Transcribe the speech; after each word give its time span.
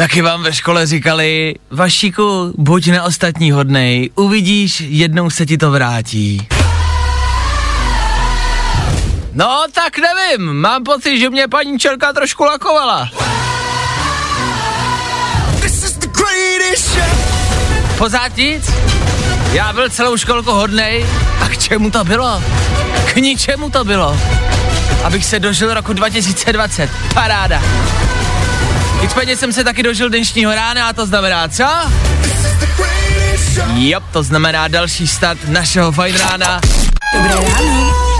Taky 0.00 0.22
vám 0.22 0.42
ve 0.42 0.52
škole 0.52 0.86
říkali, 0.86 1.54
Vašíku, 1.70 2.54
buď 2.58 2.88
na 2.88 3.02
ostatní 3.02 3.50
hodnej, 3.50 4.10
uvidíš, 4.14 4.80
jednou 4.80 5.30
se 5.30 5.46
ti 5.46 5.58
to 5.58 5.70
vrátí. 5.70 6.46
No, 9.32 9.64
tak 9.72 9.98
nevím, 9.98 10.52
mám 10.52 10.84
pocit, 10.84 11.18
že 11.18 11.30
mě 11.30 11.48
paní 11.48 11.78
Čelka 11.78 12.12
trošku 12.12 12.44
lakovala. 12.44 13.10
Pořád 17.98 18.36
nic? 18.36 18.70
Já 19.52 19.72
byl 19.72 19.88
celou 19.88 20.16
školku 20.16 20.50
hodnej 20.50 21.06
a 21.40 21.48
k 21.48 21.58
čemu 21.58 21.90
to 21.90 22.04
bylo? 22.04 22.42
K 23.12 23.16
ničemu 23.16 23.70
to 23.70 23.84
bylo. 23.84 24.20
Abych 25.04 25.24
se 25.24 25.38
dožil 25.38 25.74
roku 25.74 25.92
2020. 25.92 26.90
Paráda. 27.14 27.62
Nicméně 29.02 29.36
jsem 29.36 29.52
se 29.52 29.64
taky 29.64 29.82
dožil 29.82 30.08
dnešního 30.08 30.54
rána 30.54 30.88
a 30.88 30.92
to 30.92 31.06
znamená 31.06 31.48
co? 31.48 31.64
Jo, 33.74 34.00
to 34.12 34.22
znamená 34.22 34.68
další 34.68 35.08
start 35.08 35.48
našeho 35.48 35.92
fajn 35.92 36.16
rána. 36.16 36.60
Dobré 37.14 37.34
ráno. 37.34 38.10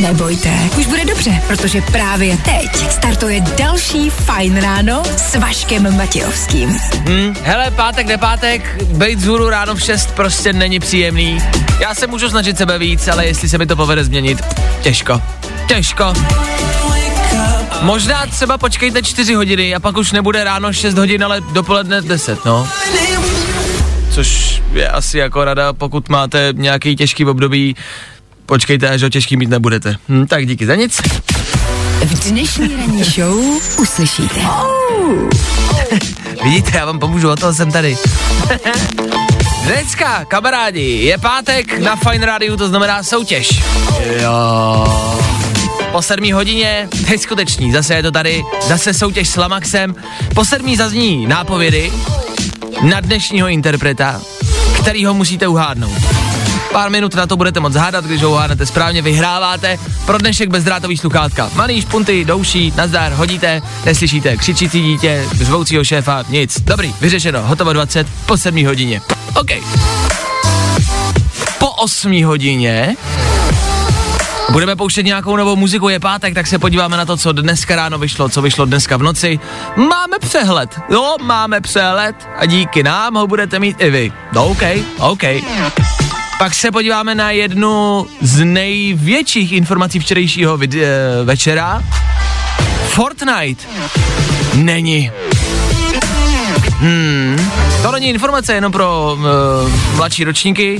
Nebojte, 0.00 0.50
už 0.78 0.86
bude 0.86 1.04
dobře, 1.04 1.42
protože 1.46 1.80
právě 1.80 2.36
teď 2.36 2.90
startuje 2.90 3.40
další 3.40 4.10
Fajn 4.10 4.56
ráno 4.56 5.02
s 5.16 5.34
Vaškem 5.34 5.96
Matějovským. 5.96 6.78
Hm, 7.08 7.34
hele, 7.42 7.70
pátek, 7.70 8.06
nepátek, 8.06 8.82
bejt 8.84 9.20
zhůru 9.20 9.48
ráno 9.48 9.74
v 9.74 9.80
6 9.80 10.10
prostě 10.10 10.52
není 10.52 10.80
příjemný. 10.80 11.38
Já 11.80 11.94
se 11.94 12.06
můžu 12.06 12.30
snažit 12.30 12.58
sebe 12.58 12.78
víc, 12.78 13.08
ale 13.08 13.26
jestli 13.26 13.48
se 13.48 13.58
mi 13.58 13.66
to 13.66 13.76
povede 13.76 14.04
změnit, 14.04 14.42
těžko. 14.82 15.22
Těžko. 15.68 16.12
Možná 17.82 18.26
třeba 18.26 18.58
počkejte 18.58 19.02
4 19.02 19.34
hodiny 19.34 19.74
a 19.74 19.80
pak 19.80 19.96
už 19.96 20.12
nebude 20.12 20.44
ráno 20.44 20.72
6 20.72 20.98
hodin, 20.98 21.24
ale 21.24 21.40
dopoledne 21.40 22.00
10, 22.00 22.44
no. 22.44 22.68
Což 24.10 24.62
je 24.72 24.88
asi 24.88 25.18
jako 25.18 25.44
rada, 25.44 25.72
pokud 25.72 26.08
máte 26.08 26.52
nějaký 26.56 26.96
těžký 26.96 27.24
období, 27.24 27.76
počkejte, 28.46 28.88
až 28.88 29.02
ho 29.02 29.08
těžký 29.08 29.36
mít 29.36 29.50
nebudete. 29.50 29.96
Hm, 30.08 30.26
tak 30.26 30.46
díky 30.46 30.66
za 30.66 30.74
nic. 30.74 31.00
V 32.04 32.30
dnešní 32.30 32.76
ranní 32.76 33.04
show 33.04 33.38
uslyšíte. 33.78 34.40
Vidíte, 36.44 36.78
já 36.78 36.86
vám 36.86 36.98
pomůžu, 36.98 37.30
o 37.30 37.36
toho 37.36 37.54
jsem 37.54 37.72
tady. 37.72 37.96
Dneska, 39.64 40.24
kamarádi, 40.24 40.80
je 40.80 41.18
pátek 41.18 41.78
na 41.78 41.96
Fine 41.96 42.26
Radio, 42.26 42.56
to 42.56 42.68
znamená 42.68 43.02
soutěž. 43.02 43.48
Jo. 44.20 44.86
Po 45.92 46.02
sedmí 46.02 46.32
hodině, 46.32 46.88
neskuteční, 47.10 47.72
zase 47.72 47.94
je 47.94 48.02
to 48.02 48.10
tady, 48.10 48.42
zase 48.68 48.94
soutěž 48.94 49.28
s 49.28 49.36
Lamaxem. 49.36 49.94
Po 50.34 50.44
sedmí 50.44 50.76
zazní 50.76 51.26
nápovědy 51.26 51.92
na 52.82 53.00
dnešního 53.00 53.48
interpreta, 53.48 54.20
který 54.80 55.04
ho 55.04 55.14
musíte 55.14 55.48
uhádnout. 55.48 55.98
Pár 56.72 56.90
minut 56.90 57.14
na 57.14 57.26
to 57.26 57.36
budete 57.36 57.60
moc 57.60 57.74
hádat, 57.74 58.04
když 58.04 58.22
ho 58.22 58.30
uhádnete 58.30 58.66
správně, 58.66 59.02
vyhráváte. 59.02 59.78
Pro 60.06 60.18
dnešek 60.18 60.50
bezdrátový 60.50 60.96
sluchátka. 60.96 61.50
Malý 61.54 61.80
špunty, 61.80 62.24
douší, 62.24 62.72
nazdar, 62.76 63.12
hodíte, 63.12 63.62
neslyšíte, 63.84 64.36
křičící 64.36 64.82
dítě, 64.82 65.26
řvoucího 65.32 65.84
šéfa, 65.84 66.24
nic. 66.28 66.60
Dobrý, 66.60 66.94
vyřešeno, 67.00 67.42
hotovo 67.42 67.72
20, 67.72 68.06
po 68.26 68.36
7 68.36 68.66
hodině. 68.66 69.00
OK. 69.34 69.50
Po 71.58 71.70
8 71.70 72.24
hodině 72.24 72.96
Budeme 74.52 74.76
pouštět 74.76 75.02
nějakou 75.02 75.36
novou 75.36 75.56
muziku, 75.56 75.88
je 75.88 76.00
pátek, 76.00 76.34
tak 76.34 76.46
se 76.46 76.58
podíváme 76.58 76.96
na 76.96 77.04
to, 77.04 77.16
co 77.16 77.32
dneska 77.32 77.76
ráno 77.76 77.98
vyšlo, 77.98 78.28
co 78.28 78.42
vyšlo 78.42 78.64
dneska 78.64 78.96
v 78.96 79.02
noci. 79.02 79.38
Máme 79.76 80.18
přehled, 80.20 80.80
jo, 80.90 81.16
máme 81.22 81.60
přehled 81.60 82.16
a 82.38 82.46
díky 82.46 82.82
nám 82.82 83.14
ho 83.14 83.26
budete 83.26 83.58
mít 83.58 83.76
i 83.80 83.90
vy. 83.90 84.12
No, 84.32 84.46
OK, 84.46 84.62
OK. 84.98 85.22
Pak 86.38 86.54
se 86.54 86.70
podíváme 86.70 87.14
na 87.14 87.30
jednu 87.30 88.06
z 88.20 88.44
největších 88.44 89.52
informací 89.52 89.98
včerejšího 89.98 90.58
vid- 90.58 90.82
eh, 90.82 91.24
večera. 91.24 91.82
Fortnite 92.88 93.64
není. 94.54 95.10
Hmm, 96.78 97.50
to 97.82 97.92
není 97.92 98.08
informace 98.08 98.54
jenom 98.54 98.72
pro 98.72 99.16
uh, 99.18 99.72
mladší 99.96 100.24
ročníky. 100.24 100.78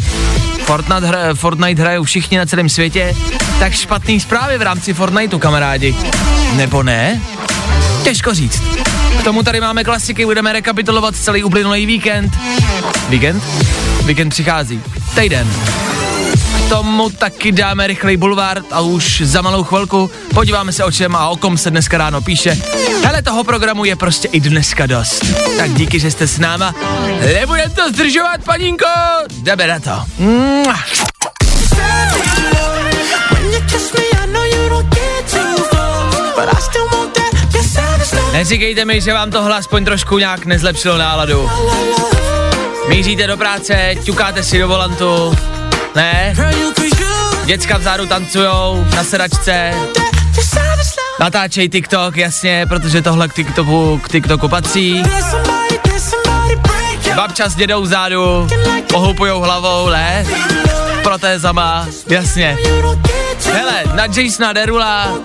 Fortnite, 0.64 1.06
hra, 1.06 1.34
Fortnite 1.34 1.82
hrajou 1.82 2.04
všichni 2.04 2.38
na 2.38 2.46
celém 2.46 2.68
světě, 2.68 3.14
tak 3.58 3.72
špatný 3.72 4.20
zprávy 4.20 4.58
v 4.58 4.62
rámci 4.62 4.94
Fortniteu, 4.94 5.38
kamarádi. 5.38 5.96
Nebo 6.56 6.82
ne? 6.82 7.20
Těžko 8.04 8.34
říct. 8.34 8.62
K 9.20 9.22
tomu 9.24 9.42
tady 9.42 9.60
máme 9.60 9.84
klasiky, 9.84 10.24
budeme 10.24 10.52
rekapitulovat 10.52 11.16
celý 11.16 11.44
uplynulý 11.44 11.86
víkend. 11.86 12.38
Víkend? 13.08 13.44
Víkend 14.06 14.28
přichází. 14.28 14.80
Týden. 15.14 15.48
Tomu 16.72 17.10
taky 17.10 17.52
dáme 17.52 17.86
rychlej 17.86 18.16
bulvár 18.16 18.62
a 18.70 18.80
už 18.80 19.20
za 19.24 19.42
malou 19.42 19.64
chvilku 19.64 20.10
podíváme 20.34 20.72
se 20.72 20.84
o 20.84 20.90
čem 20.90 21.16
a 21.16 21.28
o 21.28 21.36
kom 21.36 21.58
se 21.58 21.70
dneska 21.70 21.98
ráno 21.98 22.20
píše. 22.20 22.58
Hele, 23.04 23.22
toho 23.22 23.44
programu 23.44 23.84
je 23.84 23.96
prostě 23.96 24.28
i 24.28 24.40
dneska 24.40 24.86
dost. 24.86 25.24
Tak 25.56 25.70
díky, 25.70 26.00
že 26.00 26.10
jste 26.10 26.26
s 26.26 26.38
náma. 26.38 26.74
Nebudem 27.20 27.70
to 27.70 27.88
zdržovat, 27.88 28.44
paninko. 28.44 28.86
Jdeme 29.42 29.66
na 29.66 29.80
to. 29.80 30.04
Neříkejte 38.32 38.84
mi, 38.84 39.00
že 39.00 39.12
vám 39.12 39.30
tohle 39.30 39.56
aspoň 39.56 39.84
trošku 39.84 40.18
nějak 40.18 40.46
nezlepšilo 40.46 40.98
náladu. 40.98 41.50
Míříte 42.88 43.26
do 43.26 43.36
práce, 43.36 43.94
ťukáte 44.04 44.42
si 44.42 44.58
do 44.58 44.68
volantu, 44.68 45.36
ne? 45.94 46.34
Děcka 47.44 47.78
vzadu 47.78 48.06
tancujou 48.06 48.86
na 48.96 49.04
sedačce, 49.04 49.74
natáčej 51.20 51.68
TikTok, 51.68 52.16
jasně, 52.16 52.66
protože 52.68 53.02
tohle 53.02 53.28
k 53.28 53.34
TikToku, 53.34 54.00
k 54.04 54.08
TikToku 54.08 54.48
patří. 54.48 55.02
Babča 57.16 57.48
s 57.48 57.54
dědou 57.54 57.82
vzadu, 57.82 58.48
pohoupujou 58.88 59.40
hlavou, 59.40 59.88
ne? 59.88 60.26
Protézama, 61.02 61.86
jasně. 62.08 62.58
Hele, 63.52 63.84
na 63.94 64.04
Jasona 64.16 64.52
Derula 64.52 65.18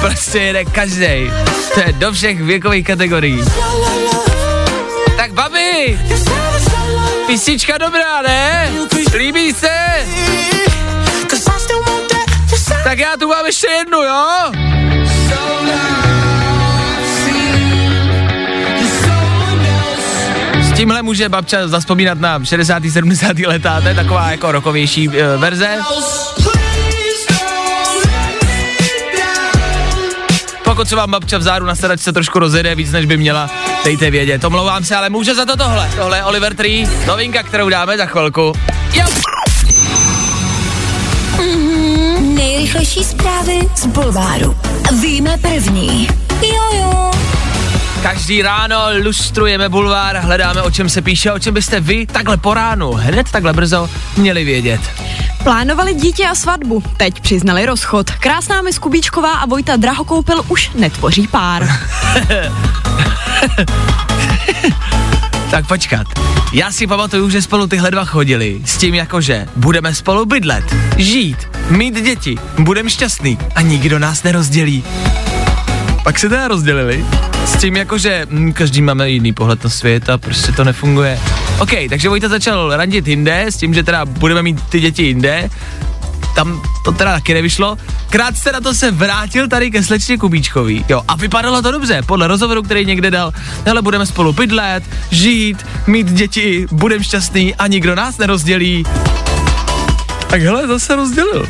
prostě 0.00 0.38
jede 0.38 0.64
každý. 0.64 1.30
To 1.74 1.80
je 1.80 1.92
do 1.92 2.12
všech 2.12 2.42
věkových 2.42 2.86
kategorií. 2.86 3.44
Tak 5.16 5.32
babi, 5.32 5.98
písnička 7.34 7.78
dobrá, 7.78 8.22
ne? 8.22 8.70
Líbí 9.16 9.52
se? 9.52 9.68
Tak 12.84 12.98
já 12.98 13.16
tu 13.16 13.28
mám 13.28 13.46
ještě 13.46 13.66
jednu, 13.70 13.98
jo? 13.98 14.52
S 20.62 20.76
tímhle 20.76 21.02
může 21.02 21.28
babča 21.28 21.68
zaspomínat 21.68 22.20
na 22.20 22.44
60. 22.44 22.82
70. 22.92 23.38
leta, 23.38 23.80
to 23.80 23.88
je 23.88 23.94
taková 23.94 24.30
jako 24.30 24.52
rokovější 24.52 25.08
uh, 25.08 25.14
verze. 25.38 25.78
Pokud 30.74 30.88
se 30.88 30.96
vám 30.96 31.10
babča 31.10 31.38
v 31.38 31.42
záru 31.42 31.66
na 31.66 31.74
sedačce 31.74 32.12
trošku 32.12 32.38
rozjede 32.38 32.74
víc, 32.74 32.92
než 32.92 33.06
by 33.06 33.16
měla, 33.16 33.50
dejte 33.84 34.10
vědět. 34.10 34.44
Omlouvám 34.44 34.84
se, 34.84 34.96
ale 34.96 35.10
může 35.10 35.34
za 35.34 35.44
to 35.44 35.56
tohle. 35.56 35.90
Tohle 35.96 36.18
je 36.18 36.24
Oliver 36.24 36.54
Tree, 36.54 36.88
novinka, 37.06 37.42
kterou 37.42 37.68
dáme 37.68 37.98
za 37.98 38.06
chvilku. 38.06 38.52
Jo. 38.94 39.06
Nejrychlejší 42.20 43.04
zprávy 43.04 43.58
z 43.76 43.86
Bulváru. 43.86 44.56
Víme 45.00 45.36
první. 45.38 46.08
Jojo. 46.42 47.23
Každý 48.04 48.42
ráno 48.42 48.76
lustrujeme 49.04 49.68
bulvár, 49.68 50.16
hledáme, 50.16 50.62
o 50.62 50.70
čem 50.70 50.88
se 50.88 51.02
píše, 51.02 51.32
o 51.32 51.38
čem 51.38 51.54
byste 51.54 51.80
vy 51.80 52.06
takhle 52.06 52.36
po 52.36 52.54
ránu, 52.54 52.92
hned 52.92 53.30
takhle 53.30 53.52
brzo, 53.52 53.90
měli 54.16 54.44
vědět. 54.44 54.80
Plánovali 55.42 55.94
dítě 55.94 56.26
a 56.26 56.34
svatbu, 56.34 56.82
teď 56.96 57.20
přiznali 57.20 57.66
rozchod. 57.66 58.10
Krásná 58.10 58.62
mis 58.62 58.78
Kubíčková 58.78 59.32
a 59.32 59.46
Vojta 59.46 59.76
Drahokoupil 59.76 60.44
už 60.48 60.70
netvoří 60.74 61.28
pár. 61.28 61.68
Tak 65.50 65.66
počkat. 65.66 66.06
Já 66.52 66.72
si 66.72 66.86
pamatuju, 66.86 67.30
že 67.30 67.42
spolu 67.42 67.66
tyhle 67.66 67.90
dva 67.90 68.04
chodili 68.04 68.60
s 68.64 68.76
tím 68.76 68.94
jakože 68.94 69.46
budeme 69.56 69.94
spolu 69.94 70.26
bydlet, 70.26 70.64
žít, 70.96 71.36
mít 71.70 72.04
děti, 72.04 72.38
budeme 72.58 72.90
šťastný 72.90 73.38
a 73.54 73.60
nikdo 73.60 73.98
nás 73.98 74.22
nerozdělí. 74.22 74.84
Pak 76.04 76.18
se 76.18 76.28
teda 76.28 76.48
rozdělili 76.48 77.04
s 77.46 77.56
tím 77.56 77.76
jakože 77.76 78.26
hm, 78.30 78.52
každý 78.52 78.82
máme 78.82 79.10
jiný 79.10 79.32
pohled 79.32 79.64
na 79.64 79.70
svět 79.70 80.08
a 80.08 80.18
prostě 80.18 80.52
to 80.52 80.64
nefunguje. 80.64 81.20
OK, 81.58 81.70
takže 81.88 82.08
Vojta 82.08 82.28
začal 82.28 82.76
randit 82.76 83.08
jinde 83.08 83.44
s 83.48 83.56
tím, 83.56 83.74
že 83.74 83.82
teda 83.82 84.04
budeme 84.04 84.42
mít 84.42 84.62
ty 84.62 84.80
děti 84.80 85.02
jinde 85.02 85.50
tam 86.34 86.62
to 86.84 86.92
teda 86.92 87.12
taky 87.12 87.34
nevyšlo. 87.34 87.78
Krátce 88.10 88.52
na 88.52 88.60
to 88.60 88.74
se 88.74 88.90
vrátil 88.90 89.48
tady 89.48 89.70
ke 89.70 89.82
slečně 89.82 90.18
Kubíčkový. 90.18 90.84
Jo, 90.88 91.02
a 91.08 91.16
vypadalo 91.16 91.62
to 91.62 91.70
dobře, 91.70 92.02
podle 92.06 92.26
rozhovoru, 92.26 92.62
který 92.62 92.86
někde 92.86 93.10
dal. 93.10 93.32
Ale 93.70 93.82
budeme 93.82 94.06
spolu 94.06 94.32
bydlet, 94.32 94.84
žít, 95.10 95.66
mít 95.86 96.12
děti, 96.12 96.66
budeme 96.70 97.04
šťastný 97.04 97.54
a 97.54 97.66
nikdo 97.66 97.94
nás 97.94 98.18
nerozdělí. 98.18 98.84
Tak 100.26 100.42
hele, 100.42 100.66
zase 100.66 100.96
rozdělil. 100.96 101.46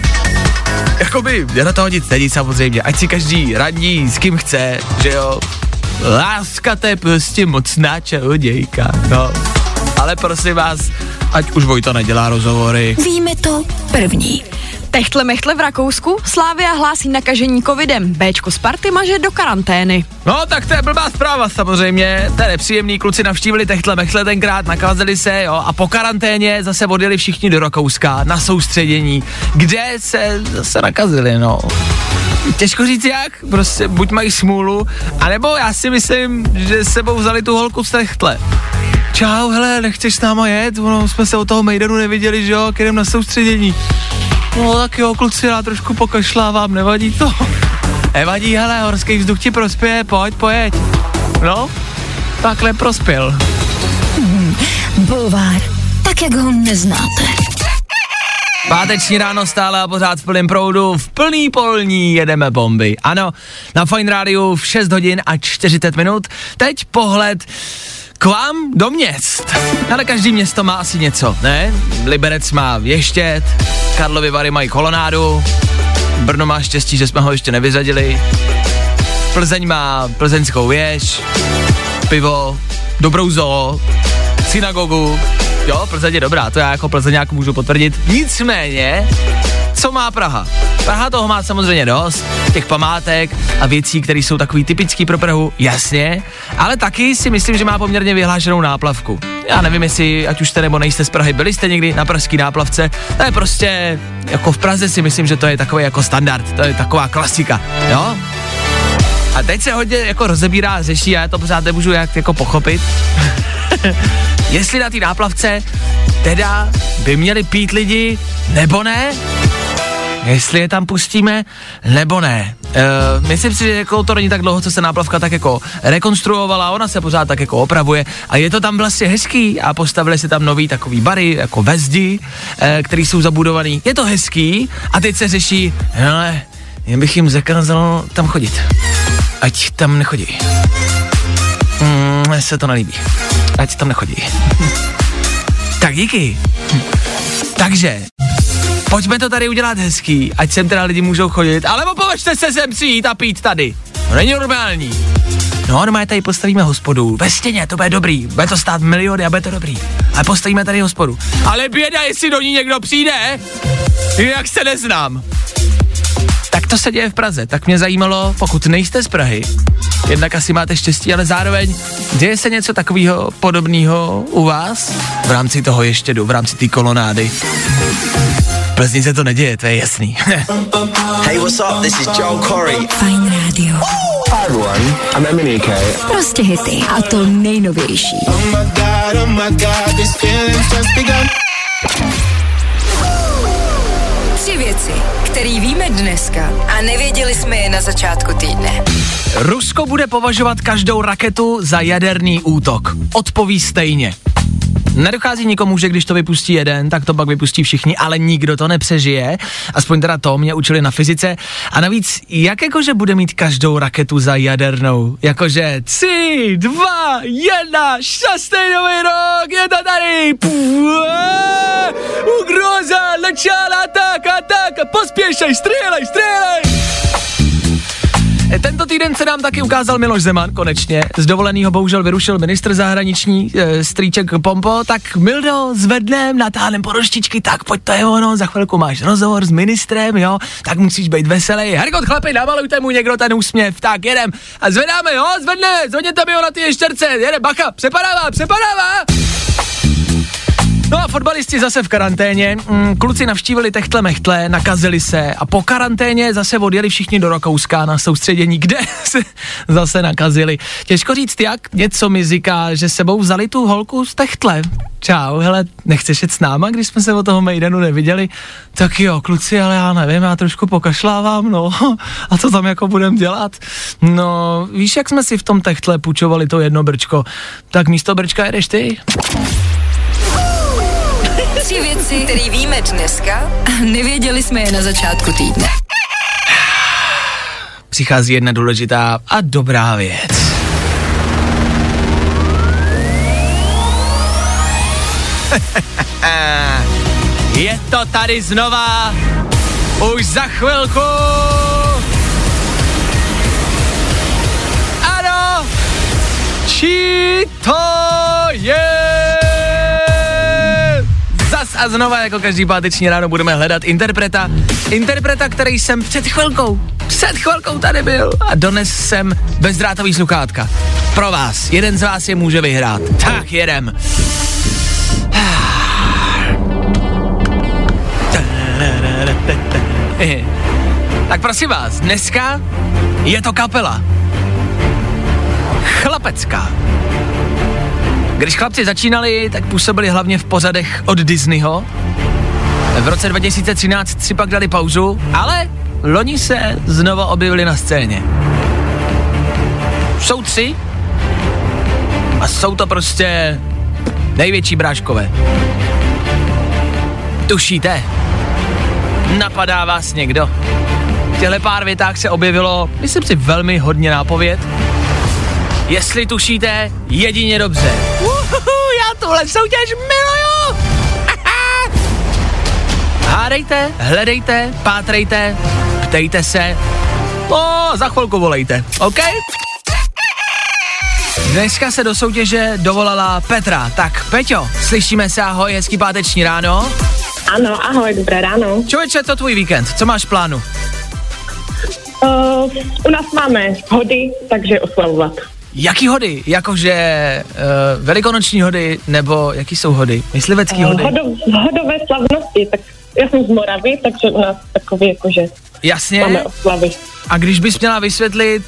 Jakoby, 0.98 1.46
já 1.54 1.64
na 1.64 1.72
to 1.72 1.80
hodit 1.82 2.10
není 2.10 2.30
samozřejmě, 2.30 2.82
ať 2.82 2.96
si 2.96 3.08
každý 3.08 3.54
radí 3.54 4.10
s 4.10 4.18
kým 4.18 4.36
chce, 4.36 4.78
že 5.02 5.10
jo. 5.10 5.40
Láska 6.02 6.76
to 6.76 6.86
je 6.86 6.96
prostě 6.96 7.46
mocná 7.46 8.00
čarodějka, 8.00 8.92
no. 9.08 9.32
Ale 10.00 10.16
prosím 10.16 10.54
vás, 10.54 10.80
ať 11.32 11.50
už 11.50 11.64
Vojta 11.64 11.92
nedělá 11.92 12.28
rozhovory. 12.28 12.96
Víme 13.04 13.36
to 13.36 13.62
první. 13.92 14.44
Techtle 14.94 15.24
mechtle 15.24 15.54
v 15.54 15.60
Rakousku, 15.60 16.16
Slávia 16.24 16.72
hlásí 16.72 17.08
nakažení 17.08 17.62
covidem, 17.62 18.12
Bčko 18.12 18.50
Sparty 18.50 18.90
maže 18.90 19.18
do 19.18 19.30
karantény. 19.30 20.04
No, 20.26 20.46
tak 20.46 20.66
to 20.66 20.74
je 20.74 20.82
blbá 20.82 21.10
zpráva 21.10 21.48
samozřejmě. 21.48 22.30
To 22.36 22.42
je 22.42 22.48
nepříjemný, 22.48 22.98
kluci 22.98 23.22
navštívili 23.22 23.66
techtle 23.66 23.96
mechle 23.96 24.24
tenkrát, 24.24 24.66
nakazili 24.66 25.16
se, 25.16 25.42
jo, 25.42 25.62
a 25.66 25.72
po 25.72 25.88
karanténě 25.88 26.62
zase 26.62 26.86
odjeli 26.86 27.16
všichni 27.16 27.50
do 27.50 27.60
Rakouska 27.60 28.24
na 28.24 28.40
soustředění, 28.40 29.22
kde 29.54 29.84
se 29.98 30.40
zase 30.52 30.82
nakazili, 30.82 31.38
no. 31.38 31.58
Těžko 32.56 32.86
říct 32.86 33.04
jak, 33.04 33.44
prostě 33.50 33.88
buď 33.88 34.10
mají 34.10 34.30
smůlu, 34.30 34.86
anebo 35.20 35.56
já 35.56 35.72
si 35.72 35.90
myslím, 35.90 36.46
že 36.54 36.84
sebou 36.84 37.14
vzali 37.16 37.42
tu 37.42 37.56
holku 37.56 37.84
z 37.84 37.90
techtle. 37.90 38.38
Čau, 39.12 39.50
hele, 39.50 39.80
nechceš 39.80 40.14
s 40.14 40.20
náma 40.20 40.48
jet? 40.48 40.78
Ono, 40.78 41.08
jsme 41.08 41.26
se 41.26 41.36
od 41.36 41.48
toho 41.48 41.62
Maidenu 41.62 41.94
neviděli, 41.96 42.46
že 42.46 42.52
jo, 42.52 42.72
jdem 42.78 42.94
na 42.94 43.04
soustředění. 43.04 43.74
No 44.56 44.74
tak 44.74 44.98
jo, 44.98 45.14
kluci, 45.14 45.46
já 45.46 45.62
trošku 45.62 45.94
pokašlávám, 45.94 46.74
nevadí 46.74 47.12
to. 47.12 47.32
Nevadí, 48.14 48.56
hele, 48.56 48.82
horský 48.82 49.18
vzduch 49.18 49.38
ti 49.38 49.50
prospěje, 49.50 50.04
pojď, 50.04 50.34
pojď. 50.34 50.74
No, 51.42 51.70
takhle 52.42 52.72
prospěl. 52.72 53.34
Hmm, 54.16 54.56
bulvár, 54.98 55.62
tak 56.02 56.22
jak 56.22 56.34
ho 56.34 56.52
neznáte. 56.52 57.24
Páteční 58.68 59.18
ráno 59.18 59.46
stále 59.46 59.80
a 59.80 59.88
pořád 59.88 60.20
v 60.20 60.24
plném 60.24 60.46
proudu, 60.46 60.94
v 60.96 61.08
plný 61.08 61.50
polní 61.50 62.14
jedeme 62.14 62.50
bomby. 62.50 62.96
Ano, 63.02 63.32
na 63.74 63.86
Fine 63.86 64.10
Rádiu 64.10 64.54
v 64.54 64.66
6 64.66 64.92
hodin 64.92 65.22
a 65.26 65.36
40 65.36 65.96
minut. 65.96 66.26
Teď 66.56 66.84
pohled 66.84 67.44
k 68.24 68.26
vám 68.26 68.70
do 68.74 68.90
měst. 68.90 69.56
Ale 69.92 70.04
každý 70.04 70.32
město 70.32 70.64
má 70.64 70.74
asi 70.74 70.98
něco, 70.98 71.36
ne? 71.42 71.74
Liberec 72.04 72.52
má 72.52 72.78
Věštět, 72.78 73.44
Karlovy 73.96 74.30
Vary 74.30 74.50
mají 74.50 74.68
kolonádu, 74.68 75.44
Brno 76.18 76.46
má 76.46 76.60
štěstí, 76.60 76.96
že 76.96 77.06
jsme 77.06 77.20
ho 77.20 77.32
ještě 77.32 77.52
nevyřadili, 77.52 78.20
Plzeň 79.34 79.66
má 79.66 80.08
plzeňskou 80.08 80.68
věž, 80.68 81.20
pivo, 82.08 82.58
dobrou 83.00 83.30
zoo, 83.30 83.80
synagogu, 84.48 85.20
jo, 85.66 85.86
Plzeň 85.90 86.14
je 86.14 86.20
dobrá, 86.20 86.50
to 86.50 86.58
já 86.58 86.70
jako 86.70 86.88
plzeňák 86.88 87.32
můžu 87.32 87.52
potvrdit. 87.52 88.00
Nicméně, 88.06 89.08
co 89.84 89.92
má 89.92 90.10
Praha? 90.10 90.46
Praha 90.84 91.10
toho 91.10 91.28
má 91.28 91.42
samozřejmě 91.42 91.86
dost, 91.86 92.24
těch 92.52 92.66
památek 92.66 93.36
a 93.60 93.66
věcí, 93.66 94.00
které 94.00 94.18
jsou 94.18 94.38
takový 94.38 94.64
typický 94.64 95.06
pro 95.06 95.18
Prahu, 95.18 95.52
jasně, 95.58 96.22
ale 96.58 96.76
taky 96.76 97.16
si 97.16 97.30
myslím, 97.30 97.56
že 97.56 97.64
má 97.64 97.78
poměrně 97.78 98.14
vyhlášenou 98.14 98.60
náplavku. 98.60 99.20
Já 99.48 99.60
nevím, 99.60 99.82
jestli, 99.82 100.28
ať 100.28 100.40
už 100.40 100.50
jste 100.50 100.62
nebo 100.62 100.78
nejste 100.78 101.04
z 101.04 101.10
Prahy, 101.10 101.32
byli 101.32 101.52
jste 101.52 101.68
někdy 101.68 101.92
na 101.92 102.04
pražský 102.04 102.36
náplavce, 102.36 102.90
to 103.16 103.22
je 103.22 103.32
prostě, 103.32 104.00
jako 104.30 104.52
v 104.52 104.58
Praze 104.58 104.88
si 104.88 105.02
myslím, 105.02 105.26
že 105.26 105.36
to 105.36 105.46
je 105.46 105.56
takový 105.56 105.84
jako 105.84 106.02
standard, 106.02 106.52
to 106.52 106.62
je 106.62 106.74
taková 106.74 107.08
klasika, 107.08 107.60
jo? 107.90 108.16
A 109.34 109.42
teď 109.42 109.62
se 109.62 109.72
hodně 109.72 109.96
jako 109.96 110.26
rozebírá, 110.26 110.82
řeší, 110.82 111.16
a 111.16 111.20
já 111.20 111.28
to 111.28 111.38
pořád 111.38 111.64
nemůžu 111.64 111.92
jak 111.92 112.16
jako 112.16 112.34
pochopit. 112.34 112.80
Jestli 114.50 114.78
na 114.78 114.90
té 114.90 115.00
náplavce 115.00 115.62
teda 116.24 116.68
by 117.04 117.16
měli 117.16 117.42
pít 117.42 117.72
lidi, 117.72 118.18
nebo 118.48 118.82
ne? 118.82 119.12
Jestli 120.24 120.60
je 120.60 120.68
tam 120.68 120.86
pustíme, 120.86 121.44
nebo 121.84 122.20
ne. 122.20 122.54
Uh, 122.64 123.28
myslím 123.28 123.54
si, 123.54 123.64
že 123.64 123.70
jako 123.70 124.02
to 124.02 124.14
není 124.14 124.28
tak 124.28 124.42
dlouho, 124.42 124.60
co 124.60 124.70
se 124.70 124.80
náplavka 124.80 125.18
tak 125.18 125.32
jako 125.32 125.60
rekonstruovala, 125.82 126.70
ona 126.70 126.88
se 126.88 127.00
pořád 127.00 127.28
tak 127.28 127.40
jako 127.40 127.58
opravuje 127.58 128.04
a 128.28 128.36
je 128.36 128.50
to 128.50 128.60
tam 128.60 128.78
vlastně 128.78 129.08
hezký 129.08 129.60
a 129.60 129.74
postavili 129.74 130.18
si 130.18 130.28
tam 130.28 130.44
nový 130.44 130.68
takový 130.68 131.00
bary, 131.00 131.34
jako 131.34 131.62
vezdi, 131.62 132.18
uh, 132.18 132.66
který 132.82 133.06
jsou 133.06 133.22
zabudovaný. 133.22 133.82
Je 133.84 133.94
to 133.94 134.04
hezký 134.04 134.68
a 134.92 135.00
teď 135.00 135.16
se 135.16 135.28
řeší, 135.28 135.72
hele, 135.92 136.42
jen 136.86 137.00
bych 137.00 137.16
jim 137.16 137.30
zakázal 137.30 138.04
tam 138.12 138.26
chodit. 138.26 138.60
Ať 139.40 139.70
tam 139.70 139.98
nechodí. 139.98 140.38
Mm, 141.80 142.40
se 142.40 142.58
to 142.58 142.66
nelíbí. 142.66 142.92
Ať 143.58 143.76
tam 143.76 143.88
nechodí. 143.88 144.16
tak 145.80 145.94
díky. 145.94 146.38
Takže, 147.56 148.02
pojďme 148.94 149.18
to 149.18 149.28
tady 149.28 149.48
udělat 149.48 149.78
hezký, 149.78 150.32
ať 150.38 150.52
sem 150.52 150.68
teda 150.68 150.84
lidi 150.84 151.02
můžou 151.02 151.28
chodit, 151.28 151.66
ale 151.66 151.84
považte 151.96 152.36
se 152.36 152.52
sem 152.52 152.70
přijít 152.70 153.06
a 153.06 153.14
pít 153.14 153.40
tady. 153.40 153.74
To 154.08 154.14
není 154.14 154.32
normální. 154.32 154.90
No, 155.68 155.74
normálně 155.74 156.06
tady 156.06 156.22
postavíme 156.22 156.62
hospodu. 156.62 157.16
Ve 157.16 157.30
stěně, 157.30 157.66
to 157.66 157.76
bude 157.76 157.90
dobrý. 157.90 158.26
Bude 158.26 158.46
to 158.46 158.56
stát 158.56 158.80
miliony 158.80 159.24
a 159.24 159.30
bude 159.30 159.40
to 159.40 159.50
dobrý. 159.50 159.78
Ale 160.14 160.24
postavíme 160.24 160.64
tady 160.64 160.80
hospodu. 160.80 161.18
Ale 161.44 161.68
běda, 161.68 162.02
jestli 162.02 162.30
do 162.30 162.40
ní 162.40 162.52
někdo 162.52 162.80
přijde, 162.80 163.40
jak 164.18 164.48
se 164.48 164.64
neznám. 164.64 165.22
Tak 166.50 166.66
to 166.66 166.78
se 166.78 166.92
děje 166.92 167.10
v 167.10 167.14
Praze. 167.14 167.46
Tak 167.46 167.66
mě 167.66 167.78
zajímalo, 167.78 168.34
pokud 168.38 168.66
nejste 168.66 169.02
z 169.02 169.08
Prahy, 169.08 169.42
jednak 170.08 170.34
asi 170.34 170.52
máte 170.52 170.76
štěstí, 170.76 171.14
ale 171.14 171.26
zároveň 171.26 171.74
děje 172.12 172.36
se 172.36 172.50
něco 172.50 172.74
takového 172.74 173.30
podobného 173.40 174.24
u 174.30 174.44
vás 174.44 174.92
v 175.26 175.30
rámci 175.30 175.62
toho 175.62 175.82
ještědu, 175.82 176.26
v 176.26 176.30
rámci 176.30 176.56
té 176.56 176.68
kolonády. 176.68 177.30
V 178.74 178.76
Plzni 178.76 179.02
se 179.02 179.14
to 179.14 179.24
neděje, 179.24 179.56
to 179.56 179.66
je 179.66 179.76
jasný. 179.76 180.16
hey, 181.22 181.38
what's 181.38 181.60
up? 181.60 181.82
This 181.82 182.00
is 182.00 182.06
Joel 182.18 182.38
Corey. 182.38 182.86
Fine 182.88 183.30
Radio. 183.30 183.74
Hi 184.32 184.44
everyone, 184.46 184.80
I'm 185.16 185.26
Eminike. 185.26 185.76
Prostě 186.10 186.42
hity 186.42 186.82
a 186.88 187.02
to 187.02 187.26
nejnovější. 187.26 188.16
Oh 188.26 188.44
my 188.44 188.70
god, 188.74 189.22
oh 189.22 189.28
my 189.28 189.50
god, 189.50 189.96
this 189.96 190.16
feeling's 190.16 190.72
just 190.72 190.88
begun. 190.96 191.28
Tři 194.34 194.58
věci, 194.58 194.92
které 195.24 195.60
víme 195.60 195.90
dneska 195.90 196.50
a 196.78 196.82
nevěděli 196.82 197.34
jsme 197.34 197.56
je 197.56 197.70
na 197.70 197.80
začátku 197.80 198.32
týdne. 198.34 198.84
Rusko 199.34 199.86
bude 199.86 200.06
považovat 200.06 200.60
každou 200.60 201.02
raketu 201.02 201.58
za 201.62 201.80
jaderný 201.80 202.42
útok. 202.42 202.96
Odpoví 203.12 203.60
stejně. 203.60 204.14
Nedochází 204.94 205.46
nikomu, 205.46 205.78
že 205.78 205.88
když 205.88 206.04
to 206.04 206.14
vypustí 206.14 206.52
jeden, 206.52 206.90
tak 206.90 207.04
to 207.04 207.14
pak 207.14 207.28
vypustí 207.28 207.62
všichni, 207.62 207.96
ale 207.96 208.18
nikdo 208.18 208.56
to 208.56 208.68
nepřežije. 208.68 209.38
Aspoň 209.74 210.00
teda 210.00 210.18
to 210.18 210.38
mě 210.38 210.54
učili 210.54 210.82
na 210.82 210.90
fyzice. 210.90 211.36
A 211.72 211.80
navíc, 211.80 212.20
jak 212.28 212.62
jakože 212.62 212.94
bude 212.94 213.14
mít 213.14 213.32
každou 213.32 213.78
raketu 213.78 214.18
za 214.18 214.36
jadernou? 214.36 215.16
Jakože 215.22 215.80
tři, 215.84 216.54
dva, 216.56 217.20
jedna, 217.22 217.96
šťastný 218.00 218.58
nový 218.74 219.02
rok, 219.02 219.52
je 219.52 219.68
to 219.68 219.76
tady! 219.84 220.34
Ugroza, 222.40 223.02
začala, 223.22 223.86
tak 223.86 224.26
a 224.26 224.40
tak, 224.40 224.90
pospěšej, 224.90 225.54
střílej, 225.54 226.06
střílej! 226.06 227.33
Týden 228.94 229.14
se 229.14 229.24
nám 229.24 229.40
taky 229.40 229.62
ukázal 229.62 229.98
Miloš 229.98 230.22
Zeman, 230.22 230.54
konečně. 230.54 231.04
Z 231.16 231.26
dovoleného 231.26 231.70
bohužel 231.70 232.02
vyrušil 232.02 232.38
ministr 232.38 232.74
zahraniční 232.74 233.52
e, 233.54 233.84
Strýček 233.84 234.30
Pompo, 234.42 234.84
tak 234.86 235.16
Mildo, 235.16 235.74
zvednem, 235.74 236.38
natáhnem 236.38 236.82
poroštičky, 236.82 237.40
tak 237.40 237.64
pojď 237.64 237.80
to 237.84 237.92
je 237.92 238.06
ono, 238.06 238.36
za 238.36 238.46
chvilku 238.46 238.78
máš 238.78 239.02
rozhovor 239.02 239.44
s 239.44 239.50
ministrem, 239.50 240.16
jo, 240.16 240.38
tak 240.64 240.78
musíš 240.78 241.08
být 241.08 241.26
veselý. 241.26 241.70
Hergot, 241.70 242.04
chlapi, 242.04 242.32
namalujte 242.32 242.80
mu 242.80 242.90
někdo 242.90 243.16
ten 243.16 243.34
úsměv, 243.34 243.80
tak 243.80 244.04
jedem. 244.04 244.30
A 244.60 244.70
zvedáme, 244.70 245.14
jo, 245.14 245.26
zvedne, 245.42 245.68
zvedněte 245.90 246.22
mi 246.26 246.34
ho 246.34 246.42
na 246.42 246.50
ty 246.50 246.60
ještěrce, 246.60 247.06
jede, 247.06 247.40
bacha, 247.40 247.72
přepadává, 247.72 248.30
přepadává. 248.30 249.23
No 250.90 250.98
a 250.98 251.08
fotbalisti 251.08 251.60
zase 251.60 251.82
v 251.82 251.88
karanténě. 251.88 252.56
Mm, 252.68 252.96
kluci 252.96 253.26
navštívili 253.26 253.70
techtle 253.70 254.02
mechtle, 254.02 254.48
nakazili 254.48 255.00
se 255.00 255.34
a 255.34 255.46
po 255.46 255.62
karanténě 255.62 256.34
zase 256.34 256.58
odjeli 256.58 256.88
všichni 256.88 257.20
do 257.20 257.28
Rakouska 257.28 257.86
na 257.86 257.98
soustředění, 257.98 258.58
kde 258.58 258.76
se 259.04 259.18
zase 259.68 260.02
nakazili. 260.02 260.58
Těžko 260.86 261.14
říct 261.14 261.40
jak, 261.40 261.74
něco 261.74 262.10
mi 262.10 262.24
říká, 262.24 262.74
že 262.74 262.88
sebou 262.88 263.20
vzali 263.20 263.48
tu 263.48 263.66
holku 263.66 264.04
z 264.04 264.14
techtle. 264.14 264.62
Čau, 265.00 265.38
hele, 265.38 265.64
nechceš 265.84 266.22
jet 266.22 266.32
s 266.32 266.40
náma, 266.40 266.70
když 266.70 266.86
jsme 266.86 267.02
se 267.02 267.12
o 267.12 267.22
toho 267.22 267.40
Mejdanu 267.40 267.78
neviděli? 267.78 268.28
Tak 268.74 269.00
jo, 269.00 269.20
kluci, 269.20 269.60
ale 269.60 269.74
já 269.74 269.92
nevím, 269.92 270.22
já 270.22 270.36
trošku 270.36 270.66
pokašlávám, 270.66 271.50
no. 271.50 271.70
A 272.30 272.38
co 272.38 272.50
tam 272.50 272.66
jako 272.66 272.88
budem 272.88 273.16
dělat? 273.16 273.56
No, 274.02 274.68
víš, 274.72 274.96
jak 274.96 275.08
jsme 275.08 275.22
si 275.22 275.38
v 275.38 275.42
tom 275.42 275.60
techtle 275.60 275.98
půjčovali 275.98 276.46
to 276.46 276.60
jedno 276.60 276.82
brčko? 276.82 277.24
Tak 277.70 277.88
místo 277.88 278.14
brčka 278.14 278.46
jedeš 278.46 278.68
ty. 278.68 278.96
Tři 281.64 281.80
věci, 281.80 282.20
které 282.20 282.50
víme 282.50 282.82
dneska 282.82 283.50
a 283.66 283.70
nevěděli 283.84 284.42
jsme 284.42 284.60
je 284.60 284.72
na 284.72 284.82
začátku 284.82 285.32
týdne. 285.32 285.68
Přichází 287.88 288.34
jedna 288.34 288.52
důležitá 288.52 289.18
a 289.28 289.40
dobrá 289.40 289.96
věc. 289.96 290.30
Je 297.56 297.80
to 297.90 298.06
tady 298.06 298.42
znova. 298.42 299.14
Už 300.14 300.26
za 300.26 300.42
chvilku. 300.42 301.00
Ano. 305.02 305.66
Čí 306.66 307.40
to 307.64 307.76
je? 308.50 308.93
A 311.76 311.88
znova, 311.88 312.20
jako 312.20 312.40
každý 312.40 312.66
páteční 312.66 313.08
ráno, 313.08 313.28
budeme 313.28 313.54
hledat 313.54 313.84
interpreta. 313.84 314.50
Interpreta, 314.90 315.48
který 315.48 315.78
jsem 315.78 316.02
před 316.02 316.26
chvilkou, 316.26 316.80
před 317.06 317.38
chvilkou 317.38 317.78
tady 317.78 318.02
byl 318.02 318.32
a 318.40 318.54
dones 318.54 319.08
jsem 319.08 319.32
bezdrátový 319.60 320.14
sluchátka. 320.14 320.68
Pro 321.14 321.30
vás, 321.30 321.70
jeden 321.70 321.98
z 321.98 322.02
vás 322.02 322.28
je 322.28 322.34
může 322.34 322.60
vyhrát. 322.60 323.02
Tak 323.24 323.52
jedem. 323.52 323.92
Tak 331.28 331.40
prosím 331.40 331.70
vás, 331.70 332.00
dneska 332.00 332.60
je 333.24 333.42
to 333.42 333.52
kapela. 333.52 334.02
Chlapecká. 335.84 336.68
Když 338.38 338.56
chlapci 338.56 338.84
začínali, 338.84 339.50
tak 339.52 339.66
působili 339.66 340.08
hlavně 340.08 340.38
v 340.38 340.44
pozadech 340.44 341.02
od 341.06 341.18
Disneyho. 341.18 341.84
V 343.00 343.08
roce 343.08 343.28
2013 343.28 344.22
si 344.22 344.34
pak 344.34 344.48
dali 344.48 344.68
pauzu, 344.68 345.20
ale 345.32 345.70
loni 346.02 346.38
se 346.38 346.78
znova 346.86 347.26
objevili 347.26 347.64
na 347.64 347.76
scéně. 347.76 348.22
Jsou 350.20 350.42
tři 350.42 350.74
a 352.40 352.48
jsou 352.48 352.74
to 352.74 352.86
prostě 352.86 353.60
největší 354.36 354.76
bráškové. 354.76 355.30
Tušíte? 357.46 358.02
Napadá 359.38 359.84
vás 359.84 360.14
někdo? 360.14 360.50
V 361.32 361.40
těchto 361.40 361.60
pár 361.60 361.84
větách 361.84 362.16
se 362.16 362.30
objevilo, 362.30 362.90
myslím 363.00 363.22
si, 363.22 363.34
velmi 363.34 363.78
hodně 363.78 364.10
nápověd. 364.10 364.60
Jestli 365.88 366.26
tušíte, 366.26 366.92
jedině 367.08 367.58
dobře. 367.58 367.92
Uhuhu, 368.20 368.72
já 368.98 369.20
tuhle 369.20 369.48
soutěž 369.48 369.94
miluju! 369.94 370.84
Hádejte, 373.26 373.90
hledejte, 373.98 374.74
pátrejte, 374.82 375.56
ptejte 376.02 376.42
se. 376.42 376.76
No, 377.50 377.90
za 377.94 378.08
chvilku 378.08 378.40
volejte, 378.40 378.84
OK? 379.00 379.18
Dneska 381.52 381.90
se 381.90 382.04
do 382.04 382.14
soutěže 382.14 382.72
dovolala 382.76 383.40
Petra. 383.40 383.92
Tak 383.96 384.30
Peťo, 384.30 384.68
slyšíme 384.82 385.30
se, 385.30 385.42
ahoj, 385.42 385.72
hezký 385.72 385.98
páteční 385.98 386.44
ráno. 386.44 386.90
Ano, 387.54 387.84
ahoj, 387.84 388.14
dobré 388.14 388.40
ráno. 388.40 388.82
Člověče, 388.88 389.24
co 389.24 389.36
tvůj 389.36 389.54
víkend? 389.54 389.88
Co 389.98 390.06
máš 390.06 390.24
v 390.24 390.28
plánu? 390.28 390.62
Uh, 392.22 392.72
u 393.06 393.10
nás 393.10 393.32
máme 393.34 393.74
hody, 393.90 394.30
takže 394.50 394.80
oslavovat. 394.80 395.53
Jaký 395.74 396.08
hody? 396.08 396.42
Jakože 396.46 396.94
uh, 397.48 398.04
velikonoční 398.04 398.62
hody, 398.62 398.98
nebo 399.08 399.52
jaký 399.52 399.76
jsou 399.76 399.92
hody? 399.92 400.22
Myslivecký 400.34 400.76
Uh, 400.76 400.84
hody? 400.84 401.02
hodo, 401.04 401.20
hodové 401.62 401.94
slavnosti, 402.06 402.66
tak 402.70 402.80
já 403.18 403.28
jsem 403.28 403.44
z 403.44 403.48
Moravy, 403.48 403.98
takže 404.02 404.30
u 404.30 404.40
nás 404.40 404.56
takový 404.72 405.08
jakože 405.08 405.40
Jasně. 405.82 406.20
máme 406.20 406.42
oslavy. 406.42 406.90
A 407.30 407.38
když 407.38 407.60
bys 407.60 407.80
měla 407.80 407.98
vysvětlit 407.98 408.62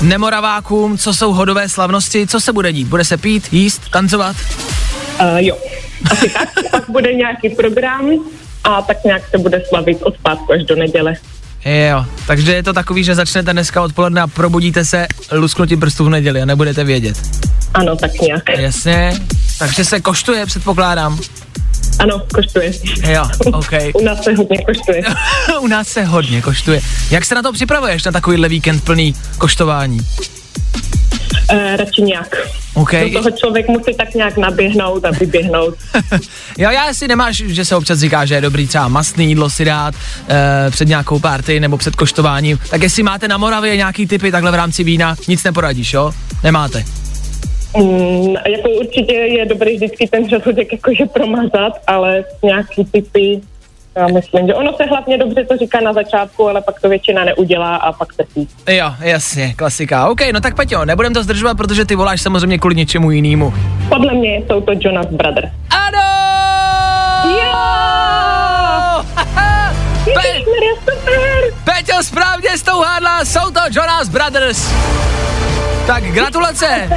uh, 0.00 0.08
nemoravákům, 0.08 0.98
co 0.98 1.14
jsou 1.14 1.32
hodové 1.32 1.68
slavnosti, 1.68 2.26
co 2.26 2.40
se 2.40 2.52
bude 2.52 2.72
dít? 2.72 2.88
Bude 2.88 3.04
se 3.04 3.16
pít, 3.16 3.48
jíst, 3.52 3.82
tancovat? 3.90 4.36
Uh, 5.20 5.36
jo, 5.38 5.56
asi 6.10 6.30
tak. 6.30 6.48
Pak 6.70 6.84
bude 6.90 7.12
nějaký 7.14 7.48
program 7.48 8.10
a 8.64 8.82
tak 8.82 9.04
nějak 9.04 9.28
se 9.30 9.38
bude 9.38 9.62
slavit 9.68 10.02
od 10.02 10.18
pátku 10.18 10.52
až 10.52 10.64
do 10.64 10.76
neděle. 10.76 11.14
Jo, 11.66 12.06
takže 12.26 12.54
je 12.54 12.62
to 12.62 12.72
takový, 12.72 13.04
že 13.04 13.14
začnete 13.14 13.52
dneska 13.52 13.82
odpoledne 13.82 14.20
a 14.20 14.26
probudíte 14.26 14.84
se 14.84 15.06
lusknutím 15.32 15.80
prstů 15.80 16.04
v 16.04 16.08
neděli 16.08 16.42
a 16.42 16.44
nebudete 16.44 16.84
vědět. 16.84 17.16
Ano, 17.74 17.96
tak 17.96 18.20
nějak. 18.20 18.42
Jasně, 18.58 19.20
takže 19.58 19.84
se 19.84 20.00
koštuje, 20.00 20.46
předpokládám. 20.46 21.18
Ano, 21.98 22.22
koštuje. 22.34 22.72
Jo, 23.08 23.28
OK. 23.52 23.70
U 23.94 24.04
nás 24.04 24.24
se 24.24 24.34
hodně 24.34 24.64
koštuje. 24.64 25.02
U 25.60 25.66
nás 25.66 25.88
se 25.88 26.04
hodně 26.04 26.42
koštuje. 26.42 26.80
Jak 27.10 27.24
se 27.24 27.34
na 27.34 27.42
to 27.42 27.52
připravuješ, 27.52 28.04
na 28.04 28.12
takovýhle 28.12 28.48
víkend 28.48 28.84
plný 28.84 29.14
koštování? 29.38 30.00
Uh, 31.52 31.76
radši 31.76 32.02
nějak. 32.02 32.36
OK. 32.74 32.92
Do 32.92 33.18
toho 33.18 33.30
člověk 33.30 33.68
musí 33.68 33.94
tak 33.94 34.14
nějak 34.14 34.36
naběhnout 34.36 35.04
a 35.04 35.10
vyběhnout. 35.10 35.74
jo, 36.58 36.70
já 36.70 36.94
si 36.94 37.08
nemáš, 37.08 37.36
že 37.36 37.64
se 37.64 37.76
občas 37.76 37.98
říká, 37.98 38.24
že 38.24 38.34
je 38.34 38.40
dobrý 38.40 38.66
třeba 38.66 38.88
mastný 38.88 39.26
jídlo 39.26 39.50
si 39.50 39.64
dát 39.64 39.94
e, 40.28 40.70
před 40.70 40.88
nějakou 40.88 41.18
party 41.18 41.60
nebo 41.60 41.76
před 41.78 41.96
koštováním. 41.96 42.58
Tak 42.70 42.82
jestli 42.82 43.02
máte 43.02 43.28
na 43.28 43.36
Moravě 43.36 43.76
nějaký 43.76 44.06
typy 44.06 44.30
takhle 44.30 44.50
v 44.50 44.54
rámci 44.54 44.84
vína, 44.84 45.16
nic 45.28 45.44
neporadíš, 45.44 45.92
jo? 45.92 46.12
Nemáte. 46.44 46.84
Mm, 47.76 48.34
jako 48.46 48.70
určitě 48.70 49.12
je 49.12 49.46
dobrý 49.46 49.76
vždycky 49.76 50.08
ten 50.08 50.28
žaludek 50.28 50.72
jakože 50.72 51.06
promazat, 51.06 51.72
ale 51.86 52.24
nějaký 52.44 52.84
typy, 52.84 53.40
já 53.96 54.06
myslím, 54.06 54.46
že 54.46 54.54
ono 54.54 54.72
se 54.72 54.84
hlavně 54.84 55.18
dobře 55.18 55.44
to 55.44 55.56
říká 55.56 55.80
na 55.80 55.92
začátku, 55.92 56.48
ale 56.48 56.60
pak 56.60 56.80
to 56.80 56.88
většina 56.88 57.24
neudělá 57.24 57.76
a 57.76 57.92
pak 57.92 58.12
se 58.12 58.24
pí. 58.34 58.48
Jo, 58.68 58.92
jasně, 59.00 59.54
klasika. 59.54 60.08
OK, 60.08 60.20
no 60.32 60.40
tak 60.40 60.56
Peťo, 60.56 60.84
nebudem 60.84 61.14
to 61.14 61.22
zdržovat, 61.22 61.56
protože 61.56 61.84
ty 61.84 61.94
voláš 61.94 62.22
samozřejmě 62.22 62.58
kvůli 62.58 62.74
něčemu 62.74 63.10
jinému. 63.10 63.54
Podle 63.88 64.14
mě 64.14 64.36
jsou 64.36 64.60
to 64.60 64.72
Jonas 64.80 65.06
Brothers. 65.06 65.48
Ano! 65.70 66.06
Jo! 67.30 67.52
Pe-! 70.14 70.42
Peťo 71.64 72.02
správně 72.02 72.58
s 72.58 72.62
tou 72.62 72.80
hádla, 72.82 73.24
jsou 73.24 73.50
to 73.50 73.60
Jonas 73.72 74.08
Brothers. 74.08 74.72
Tak 75.86 76.04
gratulace. 76.04 76.66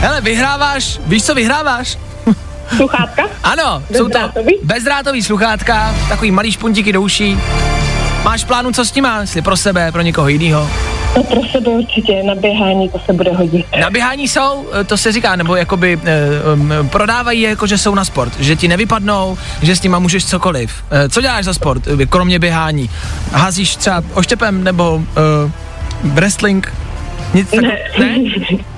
Hele, 0.00 0.20
vyhráváš, 0.20 1.00
víš 1.06 1.24
co 1.24 1.34
vyhráváš? 1.34 1.98
Sluchátka? 2.76 3.22
Ano, 3.42 3.82
jsou 3.92 3.98
to 3.98 4.04
Bezdrátový? 4.08 4.54
bezdrátový 4.62 5.22
sluchátka, 5.22 5.94
takový 6.08 6.30
malý 6.30 6.52
špuntíky 6.52 6.92
do 6.92 7.02
uší. 7.02 7.38
Máš 8.24 8.44
plánu, 8.44 8.72
co 8.72 8.84
s 8.84 8.90
tím 8.90 9.04
má? 9.04 9.20
Jestli 9.20 9.42
pro 9.42 9.56
sebe, 9.56 9.92
pro 9.92 10.02
někoho 10.02 10.28
jiného? 10.28 10.70
No 11.16 11.22
pro 11.22 11.40
sebe 11.52 11.70
určitě, 11.70 12.22
na 12.22 12.34
běhání 12.34 12.88
to 12.88 12.98
se 13.06 13.12
bude 13.12 13.32
hodit. 13.32 13.66
Na 13.80 13.90
běhání 13.90 14.28
jsou, 14.28 14.66
eh, 14.80 14.84
to 14.84 14.96
se 14.96 15.12
říká, 15.12 15.36
nebo 15.36 15.56
jakoby 15.56 16.00
eh, 16.04 16.28
um, 16.54 16.88
prodávají 16.88 17.40
je 17.40 17.48
jako, 17.48 17.66
že 17.66 17.78
jsou 17.78 17.94
na 17.94 18.04
sport, 18.04 18.40
že 18.40 18.56
ti 18.56 18.68
nevypadnou, 18.68 19.38
že 19.62 19.76
s 19.76 19.82
nima 19.82 19.98
můžeš 19.98 20.24
cokoliv. 20.26 20.84
Eh, 20.90 21.08
co 21.08 21.20
děláš 21.20 21.44
za 21.44 21.54
sport, 21.54 21.82
kromě 22.08 22.38
běhání? 22.38 22.90
Házíš 23.32 23.76
třeba 23.76 24.02
oštěpem 24.14 24.64
nebo 24.64 24.94
uh, 24.94 25.02
wrestling? 26.14 26.72
Nic 27.34 27.52
Ne. 27.52 27.58
tako- 27.58 28.00
ne? 28.00 28.16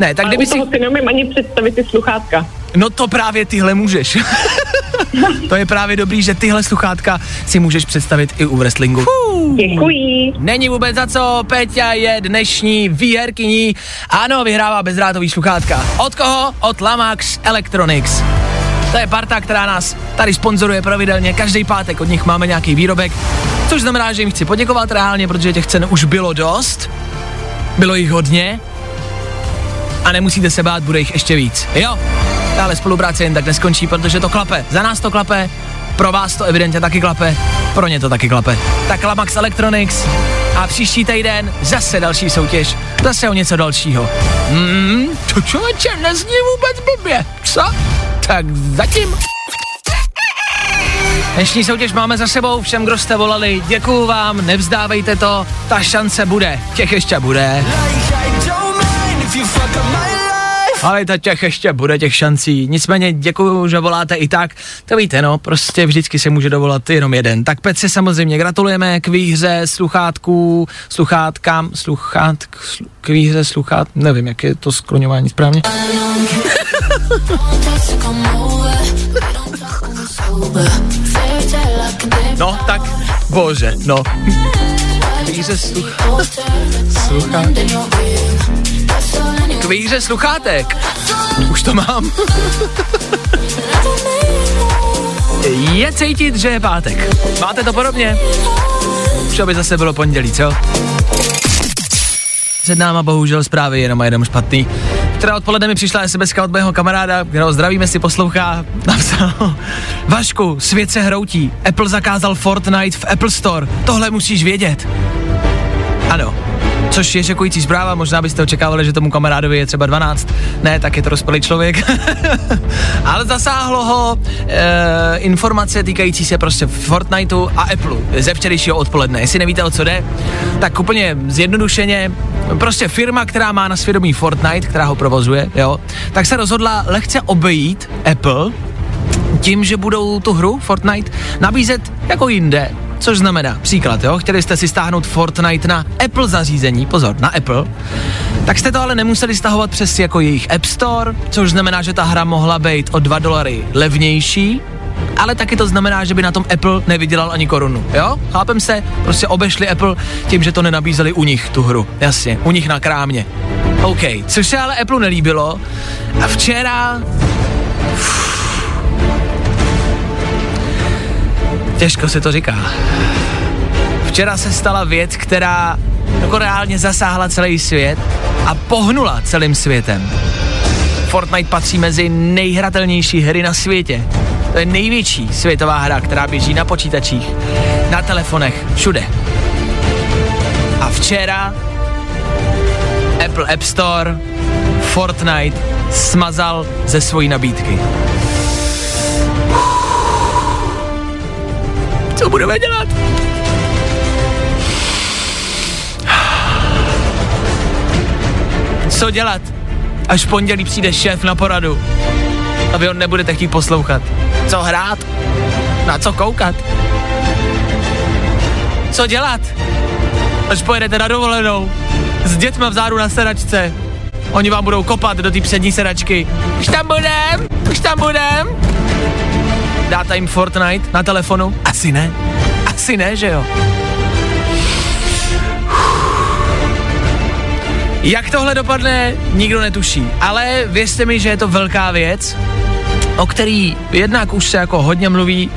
Ne, 0.00 0.14
tak 0.14 0.24
A 0.26 0.28
kdyby 0.28 0.46
si... 0.46 0.58
si 0.72 0.78
neumím 0.80 1.08
ani 1.08 1.24
představit 1.24 1.74
ty 1.74 1.84
sluchátka. 1.84 2.46
No 2.76 2.90
to 2.90 3.08
právě 3.08 3.46
tyhle 3.46 3.74
můžeš. 3.74 4.18
to 5.48 5.56
je 5.56 5.66
právě 5.66 5.96
dobrý, 5.96 6.22
že 6.22 6.34
tyhle 6.34 6.62
sluchátka 6.62 7.20
si 7.46 7.58
můžeš 7.58 7.84
představit 7.84 8.34
i 8.38 8.46
u 8.46 8.56
wrestlingu. 8.56 9.04
Děkuji. 9.56 10.32
Není 10.38 10.68
vůbec 10.68 10.96
za 10.96 11.06
co, 11.06 11.42
Peťa 11.46 11.92
je 11.92 12.20
dnešní 12.20 12.88
výherkyní. 12.88 13.76
Ano, 14.10 14.44
vyhrává 14.44 14.82
bezdrátový 14.82 15.30
sluchátka. 15.30 15.86
Od 15.98 16.14
koho? 16.14 16.54
Od 16.60 16.80
Lamax 16.80 17.38
Electronics. 17.42 18.22
To 18.92 18.98
je 18.98 19.06
parta, 19.06 19.40
která 19.40 19.66
nás 19.66 19.96
tady 20.16 20.34
sponzoruje 20.34 20.82
pravidelně. 20.82 21.32
Každý 21.32 21.64
pátek 21.64 22.00
od 22.00 22.08
nich 22.08 22.24
máme 22.26 22.46
nějaký 22.46 22.74
výrobek, 22.74 23.12
což 23.68 23.80
znamená, 23.80 24.12
že 24.12 24.22
jim 24.22 24.30
chci 24.30 24.44
poděkovat 24.44 24.90
reálně, 24.90 25.28
protože 25.28 25.52
těch 25.52 25.66
cen 25.66 25.86
už 25.90 26.04
bylo 26.04 26.32
dost. 26.32 26.90
Bylo 27.78 27.94
jich 27.94 28.10
hodně. 28.10 28.60
A 30.04 30.12
nemusíte 30.12 30.50
se 30.50 30.62
bát, 30.62 30.82
bude 30.82 30.98
jich 30.98 31.12
ještě 31.12 31.36
víc. 31.36 31.68
Jo? 31.74 31.98
Ale 32.62 32.76
spolupráce 32.76 33.24
jen 33.24 33.34
tak 33.34 33.46
neskončí, 33.46 33.86
protože 33.86 34.20
to 34.20 34.28
klape. 34.28 34.64
Za 34.70 34.82
nás 34.82 35.00
to 35.00 35.10
klape, 35.10 35.50
pro 35.96 36.12
vás 36.12 36.36
to 36.36 36.44
evidentně 36.44 36.80
taky 36.80 37.00
klape, 37.00 37.36
pro 37.74 37.86
ně 37.86 38.00
to 38.00 38.08
taky 38.08 38.28
klape. 38.28 38.58
Tak 38.88 39.04
Lamax 39.04 39.36
Electronics 39.36 40.06
a 40.56 40.66
příští 40.66 41.04
týden 41.04 41.52
zase 41.62 42.00
další 42.00 42.30
soutěž, 42.30 42.76
zase 43.02 43.28
o 43.28 43.32
něco 43.32 43.56
dalšího. 43.56 44.08
Hmm, 44.50 45.06
to 45.34 45.40
člověče 45.40 45.88
nezní 46.02 46.34
vůbec 46.54 46.96
blbě, 46.96 47.26
co? 47.44 47.62
Tak 48.26 48.56
zatím. 48.56 49.16
Dnešní 51.34 51.64
soutěž 51.64 51.92
máme 51.92 52.18
za 52.18 52.26
sebou, 52.26 52.62
všem, 52.62 52.84
kdo 52.84 52.98
jste 52.98 53.16
volali, 53.16 53.62
děkuju 53.66 54.06
vám, 54.06 54.46
nevzdávejte 54.46 55.16
to, 55.16 55.46
ta 55.68 55.82
šance 55.82 56.26
bude, 56.26 56.60
těch 56.74 56.92
ještě 56.92 57.20
bude. 57.20 57.64
Ale 60.82 61.04
ta 61.04 61.16
těch 61.16 61.42
ještě 61.42 61.72
bude 61.72 61.98
těch 61.98 62.14
šancí. 62.14 62.68
Nicméně 62.70 63.12
děkuju, 63.12 63.68
že 63.68 63.78
voláte 63.78 64.14
i 64.14 64.28
tak. 64.28 64.50
To 64.84 64.96
víte, 64.96 65.22
no, 65.22 65.38
prostě 65.38 65.86
vždycky 65.86 66.18
se 66.18 66.30
může 66.30 66.50
dovolat 66.50 66.90
jenom 66.90 67.14
jeden. 67.14 67.44
Tak 67.44 67.60
Petře 67.60 67.88
samozřejmě 67.88 68.38
gratulujeme 68.38 69.00
k 69.00 69.08
výhře 69.08 69.62
sluchátků, 69.64 70.68
sluchátkám, 70.88 71.70
sluchátk, 71.74 72.56
slu, 72.62 72.86
k 73.00 73.08
výhře 73.08 73.44
sluchát, 73.44 73.88
nevím, 73.94 74.26
jak 74.26 74.44
je 74.44 74.54
to 74.54 74.72
skloňování 74.72 75.28
správně. 75.28 75.62
No, 82.38 82.58
tak, 82.66 82.82
bože, 83.30 83.74
no. 83.86 84.02
Výhře 85.26 85.58
sluch... 85.58 85.96
sluchát... 87.08 87.46
K 89.60 89.64
výhře 89.64 90.00
sluchátek. 90.00 90.76
Už 91.50 91.62
to 91.62 91.74
mám. 91.74 92.12
je 95.72 95.92
cítit, 95.92 96.36
že 96.36 96.48
je 96.48 96.60
pátek. 96.60 97.16
Máte 97.40 97.62
to 97.64 97.72
podobně? 97.72 98.18
Už 99.28 99.40
by 99.40 99.54
zase 99.54 99.76
bylo 99.76 99.92
pondělí, 99.92 100.32
co? 100.32 100.52
Před 102.62 102.78
náma 102.78 103.02
bohužel 103.02 103.44
zprávy 103.44 103.80
jenom 103.80 104.00
a 104.00 104.04
jenom 104.04 104.24
špatný. 104.24 104.66
Včera 105.22 105.36
odpoledne 105.36 105.68
mi 105.68 105.74
přišla 105.74 106.08
SMS 106.08 106.32
od 106.44 106.50
mého 106.50 106.72
kamaráda, 106.72 107.24
kterého 107.24 107.52
zdravíme 107.52 107.86
si 107.86 107.98
poslouchá, 107.98 108.64
napsal 108.86 109.54
Vašku, 110.08 110.60
svět 110.60 110.90
se 110.90 111.02
hroutí, 111.02 111.52
Apple 111.68 111.88
zakázal 111.88 112.34
Fortnite 112.34 112.98
v 112.98 113.04
Apple 113.12 113.30
Store, 113.30 113.66
tohle 113.84 114.10
musíš 114.10 114.44
vědět. 114.44 114.88
Ano, 116.10 116.34
což 116.90 117.14
je 117.14 117.24
šokující 117.24 117.62
zpráva, 117.62 117.94
možná 117.94 118.22
byste 118.22 118.42
očekávali, 118.42 118.84
že 118.84 118.92
tomu 118.92 119.10
kamarádovi 119.10 119.58
je 119.58 119.66
třeba 119.66 119.86
12, 119.86 120.28
ne, 120.62 120.80
tak 120.80 120.96
je 120.96 121.02
to 121.02 121.08
rozpělý 121.08 121.40
člověk. 121.40 121.76
Ale 123.04 123.24
zasáhlo 123.24 123.84
ho 123.84 124.18
e, 124.48 125.16
informace 125.16 125.82
týkající 125.82 126.24
se 126.24 126.38
prostě 126.38 126.66
Fortniteu 126.66 127.48
a 127.56 127.62
Apple 127.62 127.96
ze 128.18 128.34
včerejšího 128.34 128.76
odpoledne. 128.76 129.20
Jestli 129.20 129.38
nevíte, 129.38 129.62
o 129.62 129.70
co 129.70 129.84
jde, 129.84 130.04
tak 130.60 130.80
úplně 130.80 131.16
zjednodušeně, 131.26 132.12
prostě 132.58 132.88
firma, 132.88 133.24
která 133.24 133.52
má 133.52 133.68
na 133.68 133.76
svědomí 133.76 134.12
Fortnite, 134.12 134.68
která 134.68 134.84
ho 134.84 134.94
provozuje, 134.94 135.50
jo, 135.54 135.80
tak 136.12 136.26
se 136.26 136.36
rozhodla 136.36 136.84
lehce 136.86 137.20
obejít 137.20 137.90
Apple 138.12 138.52
tím, 139.40 139.64
že 139.64 139.76
budou 139.76 140.20
tu 140.20 140.32
hru 140.32 140.58
Fortnite 140.62 141.12
nabízet 141.40 141.92
jako 142.08 142.28
jinde, 142.28 142.70
Což 143.02 143.18
znamená, 143.18 143.58
příklad, 143.62 144.04
jo, 144.04 144.18
chtěli 144.18 144.42
jste 144.42 144.56
si 144.56 144.68
stáhnout 144.68 145.06
Fortnite 145.06 145.68
na 145.68 145.84
Apple 146.04 146.28
zařízení, 146.28 146.86
pozor, 146.86 147.16
na 147.20 147.28
Apple, 147.28 147.64
tak 148.44 148.58
jste 148.58 148.72
to 148.72 148.80
ale 148.80 148.94
nemuseli 148.94 149.34
stahovat 149.34 149.70
přes 149.70 149.98
jako 149.98 150.20
jejich 150.20 150.50
App 150.50 150.64
Store, 150.64 151.14
což 151.30 151.50
znamená, 151.50 151.82
že 151.82 151.92
ta 151.92 152.02
hra 152.02 152.24
mohla 152.24 152.58
být 152.58 152.90
o 152.92 152.98
2 152.98 153.18
dolary 153.18 153.64
levnější, 153.74 154.60
ale 155.16 155.34
taky 155.34 155.56
to 155.56 155.66
znamená, 155.66 156.04
že 156.04 156.14
by 156.14 156.22
na 156.22 156.32
tom 156.32 156.44
Apple 156.54 156.82
nevydělal 156.86 157.30
ani 157.32 157.46
korunu, 157.46 157.84
jo? 157.94 158.16
Chápem 158.32 158.60
se, 158.60 158.82
prostě 159.04 159.28
obešli 159.28 159.68
Apple 159.68 159.96
tím, 160.28 160.42
že 160.42 160.52
to 160.52 160.62
nenabízeli 160.62 161.12
u 161.12 161.24
nich 161.24 161.48
tu 161.48 161.62
hru, 161.62 161.86
jasně, 162.00 162.38
u 162.44 162.50
nich 162.50 162.68
na 162.68 162.80
krámě. 162.80 163.26
OK, 163.82 164.00
což 164.26 164.46
se 164.46 164.58
ale 164.58 164.76
Apple 164.76 165.00
nelíbilo 165.00 165.60
a 166.24 166.26
včera... 166.26 167.00
Uf, 167.92 168.32
Těžko 171.78 172.08
se 172.08 172.20
to 172.20 172.32
říká. 172.32 172.56
Včera 174.06 174.36
se 174.36 174.52
stala 174.52 174.84
věc, 174.84 175.16
která 175.16 175.78
jako 176.20 176.38
reálně 176.38 176.78
zasáhla 176.78 177.28
celý 177.28 177.58
svět 177.58 177.98
a 178.46 178.54
pohnula 178.54 179.20
celým 179.24 179.54
světem. 179.54 180.10
Fortnite 181.08 181.50
patří 181.50 181.78
mezi 181.78 182.08
nejhratelnější 182.08 183.20
hry 183.20 183.42
na 183.42 183.54
světě. 183.54 184.02
To 184.52 184.58
je 184.58 184.66
největší 184.66 185.28
světová 185.32 185.78
hra, 185.78 186.00
která 186.00 186.26
běží 186.26 186.54
na 186.54 186.64
počítačích, 186.64 187.30
na 187.90 188.02
telefonech, 188.02 188.64
všude. 188.74 189.04
A 190.80 190.88
včera 190.88 191.54
Apple 193.24 193.54
App 193.54 193.62
Store 193.62 194.16
Fortnite 194.80 195.58
smazal 195.90 196.66
ze 196.86 197.00
svojí 197.00 197.28
nabídky. 197.28 197.78
Co 202.16 202.30
budeme 202.30 202.58
dělat? 202.58 202.88
Co 208.88 209.10
dělat? 209.10 209.42
Až 210.08 210.24
v 210.24 210.28
pondělí 210.28 210.64
přijde 210.64 210.92
šéf 210.92 211.24
na 211.24 211.34
poradu 211.34 211.78
a 212.72 212.76
vy 212.76 212.86
ho 212.86 212.92
nebudete 212.92 213.34
chtít 213.34 213.48
poslouchat. 213.48 214.02
Co 214.48 214.62
hrát? 214.62 214.98
Na 215.86 215.98
co 215.98 216.12
koukat? 216.12 216.54
Co 218.90 219.06
dělat? 219.06 219.40
Až 220.48 220.62
pojedete 220.62 220.98
na 220.98 221.08
dovolenou 221.08 221.70
s 222.24 222.36
dětma 222.36 222.68
vzadu 222.68 222.96
na 222.96 223.08
sedačce. 223.08 223.72
Oni 224.30 224.50
vám 224.50 224.64
budou 224.64 224.82
kopat 224.82 225.16
do 225.16 225.30
té 225.30 225.40
přední 225.40 225.72
sedačky. 225.72 226.26
Už 226.60 226.66
tam 226.66 226.86
budem, 226.86 227.48
už 227.70 227.80
tam 227.80 227.98
budem. 227.98 228.48
Dáte 229.88 230.14
jim 230.14 230.26
Fortnite 230.26 230.88
na 230.92 231.02
telefonu? 231.02 231.54
Asi 231.64 231.92
ne. 231.92 232.10
Asi 232.66 232.96
ne, 232.96 233.16
že 233.16 233.26
jo? 233.26 233.44
Jak 238.02 238.30
tohle 238.30 238.54
dopadne, 238.54 239.14
nikdo 239.32 239.60
netuší. 239.60 240.06
Ale 240.20 240.64
věřte 240.66 241.06
mi, 241.06 241.20
že 241.20 241.28
je 241.28 241.36
to 241.36 241.48
velká 241.48 241.90
věc, 241.90 242.36
o 243.16 243.26
který 243.26 243.76
jednak 243.90 244.32
už 244.32 244.50
se 244.50 244.56
jako 244.56 244.82
hodně 244.82 245.08
mluví, 245.08 245.50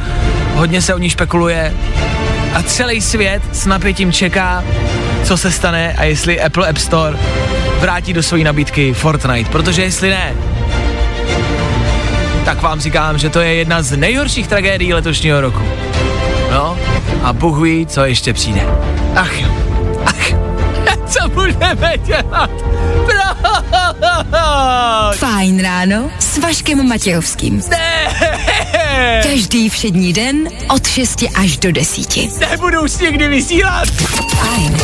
hodně 0.53 0.81
se 0.81 0.93
o 0.93 0.97
ní 0.97 1.09
špekuluje 1.09 1.73
a 2.53 2.63
celý 2.63 3.01
svět 3.01 3.41
s 3.51 3.65
napětím 3.65 4.11
čeká, 4.11 4.63
co 5.23 5.37
se 5.37 5.51
stane 5.51 5.93
a 5.93 6.03
jestli 6.03 6.41
Apple 6.41 6.69
App 6.69 6.77
Store 6.77 7.17
vrátí 7.79 8.13
do 8.13 8.23
své 8.23 8.39
nabídky 8.39 8.93
Fortnite, 8.93 9.51
protože 9.51 9.81
jestli 9.83 10.09
ne, 10.09 10.35
tak 12.45 12.61
vám 12.61 12.79
říkám, 12.79 13.17
že 13.17 13.29
to 13.29 13.41
je 13.41 13.53
jedna 13.53 13.81
z 13.81 13.97
nejhorších 13.97 14.47
tragédií 14.47 14.93
letošního 14.93 15.41
roku. 15.41 15.63
No, 16.51 16.77
a 17.23 17.33
Bůh 17.33 17.63
ví, 17.63 17.85
co 17.85 18.05
ještě 18.05 18.33
přijde. 18.33 18.61
Ach 19.15 19.41
jo, 19.41 19.64
co 21.19 21.29
budeme 21.29 21.93
dělat? 22.05 22.49
Proč? 23.05 23.25
Fajn 25.17 25.61
ráno 25.61 26.11
s 26.19 26.37
Vaškem 26.37 26.87
Matějovským. 26.87 27.61
Ne! 27.69 28.07
Každý 29.23 29.69
všední 29.69 30.13
den 30.13 30.49
od 30.69 30.87
6 30.87 31.23
až 31.35 31.57
do 31.57 31.71
10. 31.71 32.39
Nebudu 32.39 32.81
už 32.81 32.97
někdy 32.97 33.27
vysílat. 33.27 33.87
Fajn. 34.37 34.77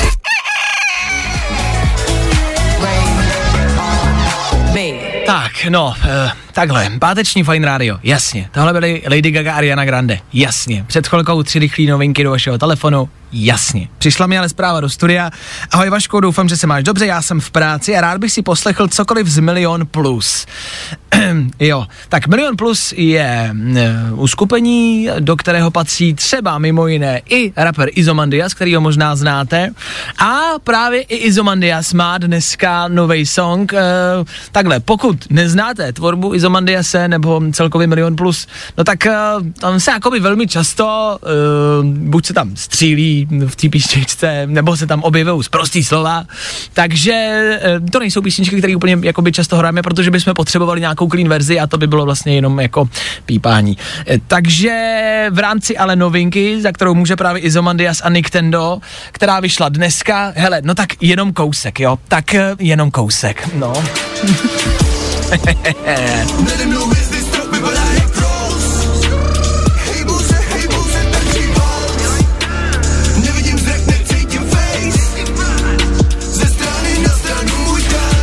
Tak, 5.26 5.51
no, 5.70 5.88
uh, 5.88 6.32
takhle, 6.54 6.90
páteční 7.00 7.44
Fine 7.44 7.66
Radio, 7.66 7.98
jasně. 8.04 8.50
Tohle 8.52 8.74
byly 8.74 9.02
Lady 9.10 9.32
Gaga 9.32 9.54
a 9.54 9.58
Ariana 9.58 9.86
Grande, 9.86 10.20
jasně. 10.34 10.86
Před 10.88 11.08
chvilkou 11.08 11.44
tři 11.44 11.60
rychlé 11.60 11.86
novinky 11.86 12.24
do 12.24 12.32
vašeho 12.32 12.58
telefonu, 12.58 13.10
jasně. 13.32 13.88
Přišla 13.98 14.28
mi 14.28 14.38
ale 14.38 14.50
zpráva 14.50 14.80
do 14.80 14.90
studia. 14.90 15.32
Ahoj 15.72 15.90
Vaško, 15.90 16.20
doufám, 16.20 16.50
že 16.50 16.58
se 16.58 16.68
máš 16.68 16.84
dobře, 16.84 17.06
já 17.06 17.22
jsem 17.22 17.40
v 17.40 17.52
práci 17.52 17.98
a 17.98 18.02
rád 18.02 18.18
bych 18.18 18.32
si 18.32 18.42
poslechl 18.42 18.88
cokoliv 18.88 19.28
z 19.28 19.40
Milion 19.40 19.86
Plus. 19.86 20.46
jo, 21.60 21.86
tak 22.10 22.28
Milion 22.28 22.58
Plus 22.58 22.94
je 22.98 23.54
uh, 24.12 24.20
uskupení, 24.20 25.10
do 25.20 25.36
kterého 25.36 25.72
patří 25.72 26.14
třeba 26.14 26.58
mimo 26.58 26.88
jiné 26.88 27.22
i 27.30 27.54
rapper 27.56 27.90
Izomandias, 27.92 28.54
který 28.54 28.76
ho 28.76 28.82
možná 28.82 29.16
znáte. 29.16 29.70
A 30.18 30.40
právě 30.64 31.02
i 31.02 31.16
Izomandias 31.16 31.94
má 31.94 32.18
dneska 32.18 32.88
nový 32.88 33.26
song. 33.26 33.74
Uh, 33.74 33.80
takhle, 34.52 34.80
pokud 34.80 35.18
nez 35.30 35.51
znáte 35.52 35.94
tvorbu 35.94 36.34
Izomandiase 36.34 37.08
nebo 37.08 37.42
celkově 37.52 37.88
Milion 37.88 38.16
Plus, 38.16 38.48
no 38.78 38.84
tak 38.84 39.00
uh, 39.06 39.48
tam 39.60 39.80
se 39.80 39.92
jakoby 39.92 40.20
velmi 40.20 40.48
často 40.48 41.18
uh, 41.22 41.86
buď 41.86 42.26
se 42.26 42.34
tam 42.34 42.56
střílí 42.56 43.28
v 43.48 43.56
té 43.56 43.70
písničce, 43.70 44.44
nebo 44.46 44.78
se 44.78 44.88
tam 44.88 45.04
objevují 45.04 45.44
zprostý 45.44 45.84
slova, 45.84 46.24
takže 46.74 47.42
uh, 47.82 47.90
to 47.90 48.00
nejsou 48.00 48.22
písničky, 48.22 48.58
které 48.58 48.76
úplně 48.76 48.98
jakoby 49.02 49.32
často 49.32 49.58
hrajeme, 49.58 49.82
protože 49.82 50.12
bychom 50.12 50.34
potřebovali 50.34 50.82
nějakou 50.82 51.10
clean 51.10 51.30
verzi 51.30 51.60
a 51.60 51.68
to 51.68 51.78
by 51.78 51.88
bylo 51.88 52.06
vlastně 52.06 52.36
jenom 52.36 52.60
jako 52.60 52.90
pípání. 53.26 53.78
Takže 54.28 55.28
v 55.32 55.40
rámci 55.40 55.78
ale 55.78 55.96
novinky, 55.96 56.62
za 56.62 56.72
kterou 56.72 56.94
může 56.94 57.16
právě 57.16 57.42
Izomandias 57.42 58.02
a 58.04 58.10
Nintendo, 58.10 58.80
která 59.12 59.40
vyšla 59.40 59.70
dneska, 59.70 60.34
hele, 60.36 60.62
no 60.64 60.76
tak 60.76 61.04
jenom 61.04 61.34
kousek, 61.34 61.80
jo, 61.80 61.98
tak 62.08 62.36
jenom 62.60 62.92
kousek, 62.92 63.50
no. 63.56 63.74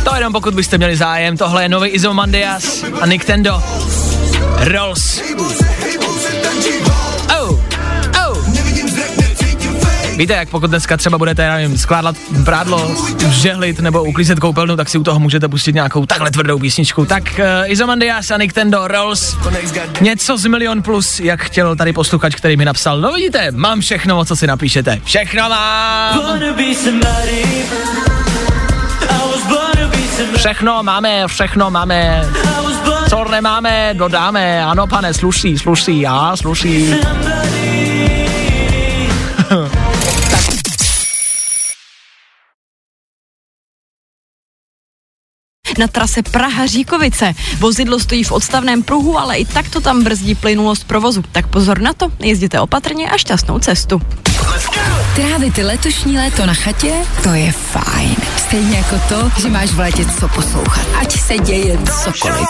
To 0.03 0.15
jenom 0.15 0.33
pokud 0.33 0.53
byste 0.53 0.77
měli 0.77 0.97
zájem, 0.97 1.37
tohle 1.37 1.63
je 1.63 1.69
nový 1.69 1.89
Izomandias 1.89 2.83
a 3.01 3.05
Nintendo. 3.05 3.63
Rolls. 4.59 5.21
Víte, 10.19 10.33
jak 10.33 10.49
pokud 10.49 10.67
dneska 10.67 10.97
třeba 10.97 11.17
budete, 11.17 11.49
nevím, 11.49 11.77
skládat 11.77 12.15
prádlo, 12.45 12.91
žehlit 13.29 13.79
nebo 13.79 14.03
uklízet 14.03 14.39
koupelnu, 14.39 14.75
tak 14.75 14.89
si 14.89 14.97
u 14.97 15.03
toho 15.03 15.19
můžete 15.19 15.47
pustit 15.47 15.75
nějakou 15.75 16.05
takhle 16.05 16.31
tvrdou 16.31 16.59
písničku. 16.59 17.05
Tak 17.05 17.23
uh, 17.39 17.71
Izomandias 17.71 18.31
a 18.31 18.37
Nintendo 18.37 18.87
Rolls, 18.87 19.37
něco 20.01 20.37
z 20.37 20.45
Milion 20.45 20.81
Plus, 20.81 21.19
jak 21.19 21.41
chtěl 21.41 21.75
tady 21.75 21.93
posluchač, 21.93 22.35
který 22.35 22.57
mi 22.57 22.65
napsal. 22.65 23.01
No 23.01 23.13
vidíte, 23.13 23.51
mám 23.51 23.81
všechno, 23.81 24.25
co 24.25 24.35
si 24.35 24.47
napíšete. 24.47 25.01
Všechno 25.03 25.49
mám! 25.49 26.39
Všechno 30.35 30.83
máme, 30.83 31.27
všechno 31.27 31.71
máme. 31.71 32.29
Co 33.09 33.25
nemáme, 33.31 33.93
dodáme. 33.93 34.65
Ano, 34.65 34.87
pane, 34.87 35.13
sluší, 35.13 35.57
sluší, 35.57 35.99
já, 35.99 36.35
sluší. 36.35 36.95
Na 45.79 45.87
trase 45.87 46.21
Praha-Říkovice. 46.21 47.33
Vozidlo 47.59 47.99
stojí 47.99 48.23
v 48.23 48.31
odstavném 48.31 48.83
pruhu, 48.83 49.19
ale 49.19 49.37
i 49.37 49.45
tak 49.45 49.69
to 49.69 49.81
tam 49.81 50.03
brzdí 50.03 50.35
plynulost 50.35 50.83
provozu. 50.83 51.23
Tak 51.31 51.47
pozor 51.47 51.81
na 51.81 51.93
to, 51.93 52.11
jezděte 52.19 52.59
opatrně 52.59 53.09
a 53.09 53.17
šťastnou 53.17 53.59
cestu. 53.59 54.01
Trávit 55.15 55.57
letošní 55.57 56.17
léto 56.17 56.45
na 56.45 56.53
chatě, 56.53 56.93
to 57.23 57.33
je 57.33 57.51
fajn. 57.51 58.15
Stejně 58.37 58.77
jako 58.77 59.01
to, 59.09 59.41
že 59.41 59.49
máš 59.49 59.69
v 59.69 59.79
létě 59.79 60.05
co 60.19 60.27
poslouchat. 60.27 60.85
Ať 61.01 61.19
se 61.19 61.37
děje 61.37 61.77
cokoliv. 62.03 62.47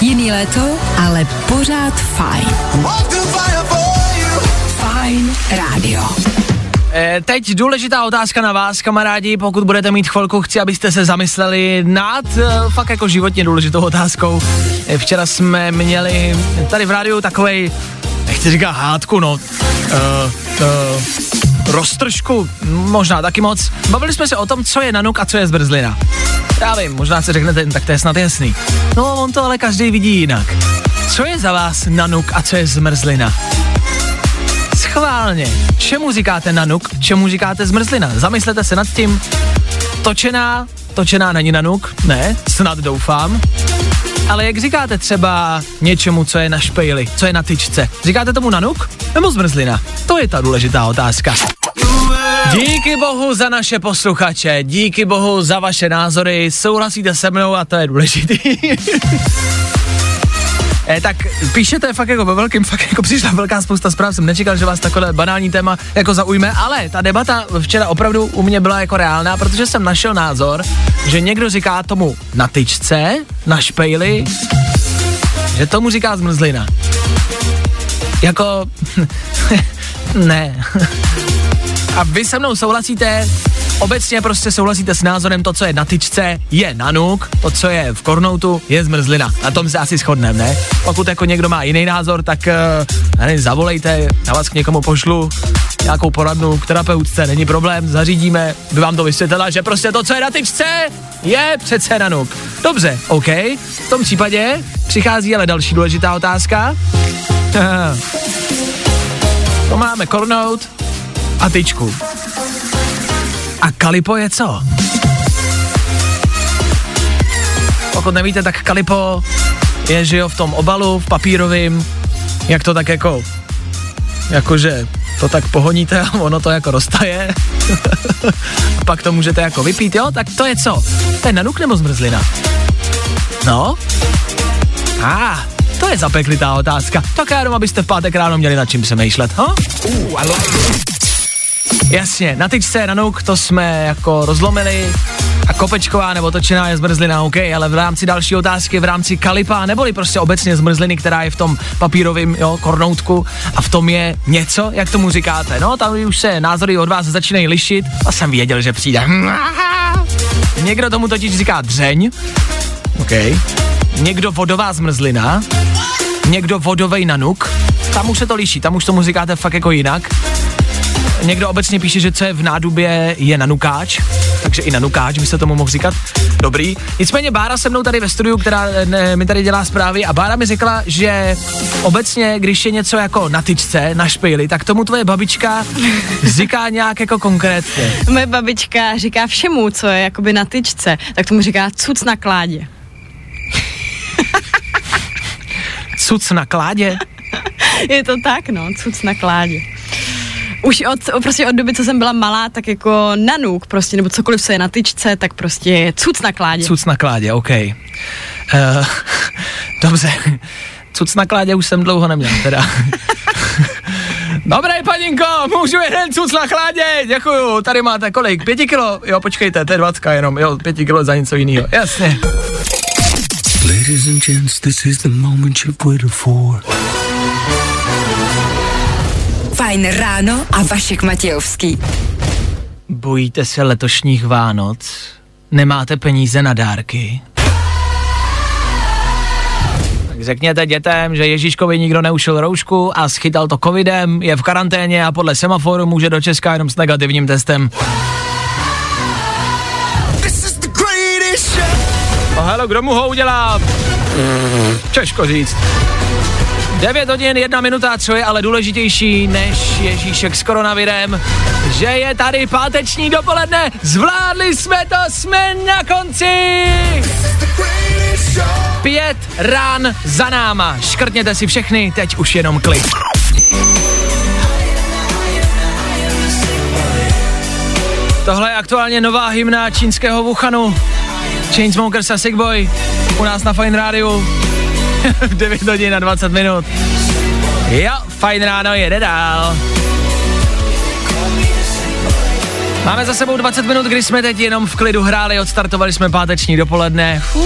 Jiný 0.00 0.32
léto, 0.32 0.78
ale 0.98 1.26
pořád 1.48 1.94
fajn. 1.94 2.48
Fajn 4.78 5.36
rádio. 5.50 6.31
E, 6.94 7.20
teď 7.24 7.54
důležitá 7.54 8.04
otázka 8.04 8.42
na 8.42 8.52
vás, 8.52 8.82
kamarádi, 8.82 9.36
pokud 9.36 9.64
budete 9.64 9.90
mít 9.90 10.08
chvilku, 10.08 10.42
chci, 10.42 10.60
abyste 10.60 10.92
se 10.92 11.04
zamysleli 11.04 11.84
nad 11.86 12.24
e, 12.36 12.70
fakt 12.70 12.90
jako 12.90 13.08
životně 13.08 13.44
důležitou 13.44 13.80
otázkou. 13.80 14.40
E, 14.86 14.98
včera 14.98 15.26
jsme 15.26 15.72
měli 15.72 16.36
tady 16.70 16.86
v 16.86 16.90
rádiu 16.90 17.20
takovej, 17.20 17.70
nechci 18.26 18.50
říkat 18.50 18.70
hádku, 18.70 19.20
no, 19.20 19.38
e, 19.38 19.96
e, 19.96 21.72
roztržku, 21.72 22.48
možná 22.70 23.22
taky 23.22 23.40
moc. 23.40 23.70
Bavili 23.88 24.12
jsme 24.12 24.28
se 24.28 24.36
o 24.36 24.46
tom, 24.46 24.64
co 24.64 24.80
je 24.80 24.92
nanuk 24.92 25.18
a 25.18 25.24
co 25.24 25.36
je 25.36 25.46
zbrzlina. 25.46 25.98
Já 26.60 26.74
vím, 26.74 26.92
možná 26.92 27.22
si 27.22 27.32
řeknete, 27.32 27.66
tak 27.66 27.84
to 27.84 27.92
je 27.92 27.98
snad 27.98 28.16
jasný. 28.16 28.54
No, 28.96 29.22
on 29.22 29.32
to 29.32 29.44
ale 29.44 29.58
každý 29.58 29.90
vidí 29.90 30.16
jinak. 30.16 30.46
Co 31.10 31.26
je 31.26 31.38
za 31.38 31.52
vás 31.52 31.86
nanuk 31.90 32.32
a 32.34 32.42
co 32.42 32.56
je 32.56 32.66
zmrzlina? 32.66 33.32
Schválně. 34.92 35.46
Čemu 35.78 36.12
říkáte 36.12 36.52
nanuk, 36.52 36.88
čemu 37.00 37.28
říkáte 37.28 37.66
zmrzlina? 37.66 38.10
Zamyslete 38.14 38.64
se 38.64 38.76
nad 38.76 38.86
tím. 38.88 39.20
Točená, 40.02 40.66
točená 40.94 41.32
není 41.32 41.52
nanuk, 41.52 41.94
ne, 42.06 42.36
snad 42.48 42.78
doufám. 42.78 43.40
Ale 44.28 44.44
jak 44.44 44.58
říkáte 44.58 44.98
třeba 44.98 45.62
něčemu, 45.80 46.24
co 46.24 46.38
je 46.38 46.48
na 46.48 46.58
špejli, 46.58 47.06
co 47.16 47.26
je 47.26 47.32
na 47.32 47.42
tyčce? 47.42 47.88
Říkáte 48.04 48.32
tomu 48.32 48.50
nanuk 48.50 48.90
nebo 49.14 49.30
zmrzlina? 49.30 49.80
To 50.06 50.18
je 50.18 50.28
ta 50.28 50.40
důležitá 50.40 50.86
otázka. 50.86 51.34
Díky 52.52 52.96
bohu 52.96 53.34
za 53.34 53.48
naše 53.48 53.78
posluchače, 53.78 54.58
díky 54.62 55.04
bohu 55.04 55.42
za 55.42 55.60
vaše 55.60 55.88
názory, 55.88 56.50
souhlasíte 56.50 57.14
se 57.14 57.30
mnou 57.30 57.54
a 57.54 57.64
to 57.64 57.76
je 57.76 57.86
důležitý. 57.86 58.38
Eh, 60.86 61.00
tak 61.00 61.16
píšete 61.52 61.92
fakt 61.92 62.08
jako 62.08 62.24
ve 62.24 62.34
velkým, 62.34 62.64
fakt 62.64 62.86
jako 62.90 63.02
přišla 63.02 63.30
velká 63.30 63.62
spousta 63.62 63.90
zpráv, 63.90 64.14
jsem 64.14 64.26
nečekal, 64.26 64.56
že 64.56 64.66
vás 64.66 64.80
takové 64.80 65.12
banální 65.12 65.50
téma 65.50 65.78
jako 65.94 66.14
zaujme, 66.14 66.52
ale 66.52 66.88
ta 66.88 67.00
debata 67.00 67.46
včera 67.60 67.88
opravdu 67.88 68.26
u 68.26 68.42
mě 68.42 68.60
byla 68.60 68.80
jako 68.80 68.96
reálná, 68.96 69.36
protože 69.36 69.66
jsem 69.66 69.84
našel 69.84 70.14
názor, 70.14 70.62
že 71.06 71.20
někdo 71.20 71.50
říká 71.50 71.82
tomu 71.82 72.16
na 72.34 72.48
tyčce, 72.48 73.16
na 73.46 73.60
špejli, 73.60 74.24
že 75.56 75.66
tomu 75.66 75.90
říká 75.90 76.16
zmrzlina. 76.16 76.66
Jako, 78.22 78.64
ne. 80.14 80.64
A 81.96 82.04
vy 82.04 82.24
se 82.24 82.38
mnou 82.38 82.56
souhlasíte, 82.56 83.28
obecně 83.82 84.20
prostě 84.20 84.52
souhlasíte 84.52 84.94
s 84.94 85.02
názorem, 85.02 85.42
to, 85.42 85.52
co 85.52 85.64
je 85.64 85.72
na 85.72 85.84
tyčce, 85.84 86.38
je 86.50 86.74
nanuk, 86.74 87.28
to, 87.40 87.50
co 87.50 87.68
je 87.68 87.94
v 87.94 88.02
kornoutu, 88.02 88.62
je 88.68 88.84
zmrzlina. 88.84 89.34
Na 89.42 89.50
tom 89.50 89.68
se 89.68 89.78
asi 89.78 89.98
shodneme, 89.98 90.38
ne? 90.38 90.56
Pokud 90.84 91.08
jako 91.08 91.24
někdo 91.24 91.48
má 91.48 91.62
jiný 91.62 91.84
názor, 91.84 92.22
tak 92.22 92.38
uh, 92.46 92.52
nevím, 93.18 93.38
zavolejte, 93.38 94.08
já 94.26 94.32
vás 94.32 94.48
k 94.48 94.54
někomu 94.54 94.80
pošlu, 94.80 95.28
nějakou 95.84 96.10
poradnu 96.10 96.58
k 96.58 96.66
terapeutce, 96.66 97.26
není 97.26 97.46
problém, 97.46 97.88
zařídíme, 97.88 98.54
by 98.72 98.80
vám 98.80 98.96
to 98.96 99.04
vysvětlila, 99.04 99.50
že 99.50 99.62
prostě 99.62 99.92
to, 99.92 100.02
co 100.02 100.14
je 100.14 100.20
na 100.20 100.30
tyčce, 100.30 100.64
je 101.22 101.56
přece 101.64 101.98
nanuk. 101.98 102.36
Dobře, 102.62 102.98
OK. 103.08 103.28
V 103.86 103.90
tom 103.90 104.02
případě 104.02 104.62
přichází 104.86 105.36
ale 105.36 105.46
další 105.46 105.74
důležitá 105.74 106.14
otázka. 106.14 106.76
to 109.68 109.76
máme 109.76 110.06
kornout 110.06 110.68
a 111.40 111.50
tyčku. 111.50 111.94
A 113.62 113.70
Kalipo 113.70 114.16
je 114.16 114.30
co? 114.30 114.62
Pokud 117.92 118.14
nevíte, 118.14 118.42
tak 118.42 118.62
Kalipo 118.62 119.22
je, 119.88 120.04
že 120.04 120.16
jo, 120.16 120.28
v 120.28 120.36
tom 120.36 120.54
obalu, 120.54 120.98
v 120.98 121.06
papírovém, 121.06 121.84
jak 122.48 122.62
to 122.62 122.74
tak 122.74 122.88
jako, 122.88 123.22
jakože 124.30 124.86
to 125.20 125.28
tak 125.28 125.48
pohoníte 125.48 126.00
a 126.00 126.12
ono 126.12 126.40
to 126.40 126.50
jako 126.50 126.70
roztaje. 126.70 127.34
a 128.80 128.84
pak 128.84 129.02
to 129.02 129.12
můžete 129.12 129.40
jako 129.40 129.62
vypít, 129.62 129.94
jo? 129.94 130.10
Tak 130.14 130.26
to 130.36 130.46
je 130.46 130.56
co? 130.56 130.82
To 131.22 131.28
je 131.28 131.32
nanuk 131.32 131.60
nebo 131.60 131.76
zmrzlina? 131.76 132.22
No? 133.46 133.74
A, 135.02 135.32
ah, 135.32 135.40
to 135.80 135.88
je 135.88 135.98
zapeklitá 135.98 136.54
otázka. 136.54 137.02
Tak 137.16 137.30
já 137.30 137.38
jenom, 137.38 137.54
abyste 137.54 137.82
v 137.82 137.86
pátek 137.86 138.14
ráno 138.14 138.38
měli 138.38 138.56
nad 138.56 138.70
čím 138.70 138.82
přemýšlet? 138.82 139.38
Uh, 139.38 139.54
I 140.20 140.26
love 140.26 140.44
it. 140.70 141.01
Jasně, 141.90 142.36
na 142.38 142.48
tyčce 142.48 142.86
na 142.86 142.94
nuk 142.94 143.22
to 143.22 143.36
jsme 143.36 143.84
jako 143.86 144.26
rozlomili 144.26 144.92
a 145.48 145.52
kopečková 145.52 146.14
nebo 146.14 146.30
točená 146.30 146.68
je 146.68 146.76
zmrzlina, 146.76 147.22
OK, 147.22 147.36
ale 147.54 147.68
v 147.68 147.74
rámci 147.74 148.06
další 148.06 148.36
otázky, 148.36 148.80
v 148.80 148.84
rámci 148.84 149.16
kalipa, 149.16 149.66
neboli 149.66 149.92
prostě 149.92 150.20
obecně 150.20 150.56
zmrzliny, 150.56 150.96
která 150.96 151.22
je 151.22 151.30
v 151.30 151.36
tom 151.36 151.58
papírovém 151.78 152.34
jo, 152.38 152.58
kornoutku 152.60 153.26
a 153.56 153.62
v 153.62 153.68
tom 153.68 153.88
je 153.88 154.16
něco, 154.26 154.70
jak 154.74 154.90
tomu 154.90 155.10
říkáte. 155.10 155.60
No, 155.60 155.76
tam 155.76 155.94
už 156.06 156.18
se 156.18 156.40
názory 156.40 156.78
od 156.78 156.88
vás 156.88 157.06
začínají 157.06 157.48
lišit 157.48 157.84
a 158.06 158.12
jsem 158.12 158.30
věděl, 158.30 158.60
že 158.60 158.72
přijde. 158.72 159.06
Někdo 160.62 160.90
tomu 160.90 161.08
totiž 161.08 161.38
říká 161.38 161.60
dřeň, 161.60 162.10
OK, 162.98 163.10
někdo 163.96 164.32
vodová 164.32 164.72
zmrzlina, 164.72 165.42
někdo 166.28 166.58
vodovej 166.58 167.04
nanuk, 167.04 167.50
tam 167.94 168.10
už 168.10 168.18
se 168.18 168.26
to 168.26 168.34
liší, 168.34 168.60
tam 168.60 168.76
už 168.76 168.84
tomu 168.84 169.02
říkáte 169.02 169.36
fakt 169.36 169.54
jako 169.54 169.70
jinak. 169.70 170.08
Někdo 171.22 171.48
obecně 171.48 171.80
píše, 171.80 172.00
že 172.00 172.12
co 172.12 172.24
je 172.24 172.32
v 172.32 172.42
nádubě 172.42 173.16
je 173.18 173.38
nanukáč. 173.38 174.00
takže 174.42 174.62
i 174.62 174.70
na 174.70 174.78
nukáč 174.78 175.18
by 175.18 175.26
se 175.26 175.38
tomu 175.38 175.54
mohl 175.54 175.70
říkat. 175.70 175.94
Dobrý. 176.42 176.74
Nicméně 176.98 177.30
Bára 177.30 177.56
se 177.56 177.70
mnou 177.70 177.82
tady 177.82 178.00
ve 178.00 178.08
studiu, 178.08 178.36
která 178.36 178.66
ne, 178.84 179.16
mi 179.16 179.26
tady 179.26 179.42
dělá 179.42 179.64
zprávy 179.64 180.04
a 180.04 180.12
Bára 180.12 180.36
mi 180.36 180.46
řekla, 180.46 180.82
že 180.86 181.36
obecně, 181.82 182.34
když 182.38 182.64
je 182.64 182.70
něco 182.72 182.96
jako 182.96 183.28
na 183.28 183.42
tyčce, 183.42 183.94
na 183.94 184.08
špejli, 184.08 184.48
tak 184.48 184.64
tomu 184.64 184.84
tvoje 184.84 185.04
babička 185.04 185.66
říká 186.22 186.68
nějak 186.68 187.00
jako 187.00 187.18
konkrétně. 187.18 187.92
Moje 188.10 188.26
babička 188.26 188.98
říká 188.98 189.26
všemu, 189.26 189.70
co 189.70 189.86
je 189.86 190.00
jakoby 190.00 190.32
na 190.32 190.44
tyčce, 190.44 190.98
tak 191.14 191.26
tomu 191.26 191.42
říká 191.42 191.70
cuc 191.74 192.04
na 192.04 192.16
kládě. 192.16 192.66
Cuc 195.98 196.30
na 196.30 196.46
kládě? 196.46 196.96
Je 197.90 198.04
to 198.04 198.14
tak, 198.24 198.48
no, 198.48 198.68
cuc 198.82 199.02
na 199.02 199.14
kládě. 199.14 199.60
Už 200.62 200.82
od, 200.92 201.22
prostě 201.22 201.46
od 201.46 201.56
doby, 201.56 201.74
co 201.74 201.84
jsem 201.84 201.98
byla 201.98 202.12
malá, 202.12 202.48
tak 202.48 202.68
jako 202.68 203.12
nanuk 203.16 203.66
prostě, 203.66 203.96
nebo 203.96 204.08
cokoliv, 204.08 204.42
co 204.42 204.52
je 204.52 204.58
na 204.58 204.68
tyčce, 204.68 205.16
tak 205.16 205.34
prostě 205.34 205.92
cuc 205.96 206.22
na 206.22 206.32
kládě. 206.32 206.64
Cuc 206.64 206.84
na 206.84 206.96
kládě, 206.96 207.32
OK. 207.32 207.50
Uh, 207.50 207.66
dobře. 209.82 210.12
Cuc 210.92 211.14
na 211.14 211.26
kládě 211.26 211.54
už 211.54 211.66
jsem 211.66 211.82
dlouho 211.82 212.08
neměl, 212.08 212.30
teda. 212.42 212.66
Dobré, 214.46 214.82
paninko, 214.84 215.24
můžu 215.58 215.76
jeden 215.84 216.12
cuc 216.12 216.32
na 216.32 216.46
chládě, 216.46 216.84
děkuju, 217.06 217.62
tady 217.62 217.82
máte 217.82 218.10
kolik, 218.10 218.44
pěti 218.44 218.66
kilo, 218.66 219.00
jo, 219.04 219.20
počkejte, 219.20 219.64
to 219.64 219.72
je 219.72 219.78
dvacka 219.78 220.12
jenom, 220.12 220.38
jo, 220.38 220.58
pěti 220.62 220.86
kilo 220.86 221.04
za 221.04 221.14
něco 221.14 221.36
jiného, 221.36 221.68
jasně. 221.72 222.18
Ladies 223.64 224.06
and 224.06 224.24
gents, 224.26 224.60
this 224.60 224.86
is 224.86 224.98
the 224.98 225.08
moment 225.08 225.64
you've 225.64 225.84
waited 225.84 226.10
for. 226.10 226.62
Fajn 229.62 229.86
ráno 229.86 230.46
a 230.52 230.62
Vašek 230.62 231.02
Matějovský. 231.02 231.78
Bojíte 232.88 233.44
se 233.44 233.62
letošních 233.62 234.26
Vánoc? 234.26 234.78
Nemáte 235.50 235.96
peníze 235.96 236.42
na 236.42 236.54
dárky? 236.54 237.20
Tak 240.08 240.22
řekněte 240.22 240.66
dětem, 240.66 241.16
že 241.16 241.26
Ježíškovi 241.26 241.78
nikdo 241.78 242.02
neušil 242.02 242.40
roušku 242.40 242.98
a 242.98 243.08
schytal 243.08 243.48
to 243.48 243.58
covidem, 243.64 244.22
je 244.22 244.36
v 244.36 244.42
karanténě 244.42 245.06
a 245.06 245.12
podle 245.12 245.34
semaforu 245.34 245.86
může 245.86 246.10
do 246.10 246.20
Česka 246.20 246.52
jenom 246.52 246.70
s 246.70 246.76
negativním 246.76 247.26
testem. 247.26 247.70
Oh, 252.36 252.46
hele, 252.46 252.66
kdo 252.66 252.82
mu 252.82 252.94
ho 252.94 253.08
udělá? 253.08 253.60
Těžko 254.92 255.26
říct. 255.26 255.56
9 256.82 257.08
hodin, 257.08 257.36
1 257.36 257.60
minuta, 257.60 257.98
co 257.98 258.16
je 258.16 258.24
ale 258.24 258.42
důležitější 258.42 259.26
než 259.26 259.78
Ježíšek 259.80 260.36
s 260.36 260.42
koronavirem, 260.42 261.20
že 261.78 261.84
je 261.86 262.14
tady 262.14 262.46
páteční 262.46 263.10
dopoledne, 263.10 263.70
zvládli 263.82 264.56
jsme 264.56 264.76
to, 264.88 264.96
jsme 265.08 265.54
na 265.54 265.96
konci! 265.96 266.64
Pět 268.82 269.16
rán 269.38 269.94
za 270.04 270.30
náma, 270.30 270.76
škrtněte 270.80 271.34
si 271.34 271.46
všechny, 271.46 271.92
teď 271.94 272.16
už 272.16 272.34
jenom 272.34 272.60
klid. 272.60 272.86
Tohle 278.24 278.50
je 278.50 278.56
aktuálně 278.56 279.00
nová 279.00 279.28
hymna 279.28 279.70
čínského 279.70 280.22
Wuhanu. 280.22 280.74
Chainsmokers 281.54 282.10
a 282.10 282.18
Sick 282.18 282.36
Boy 282.36 282.70
u 283.18 283.24
nás 283.24 283.42
na 283.42 283.52
Fine 283.52 283.78
Radio 283.78 284.22
v 285.20 285.34
9 285.34 285.62
hodin 285.62 285.94
a 285.94 285.98
20 285.98 286.32
minut. 286.32 286.64
Jo, 287.70 287.92
fajn 288.08 288.42
ráno, 288.42 288.74
jede 288.74 289.00
dál. 289.00 289.56
Máme 292.84 293.06
za 293.06 293.14
sebou 293.14 293.36
20 293.36 293.62
minut, 293.62 293.86
kdy 293.86 294.02
jsme 294.02 294.22
teď 294.22 294.38
jenom 294.38 294.66
v 294.66 294.76
klidu 294.76 295.02
hráli, 295.02 295.40
odstartovali 295.40 295.92
jsme 295.92 296.10
páteční 296.10 296.56
dopoledne. 296.56 297.22
Uh, 297.34 297.42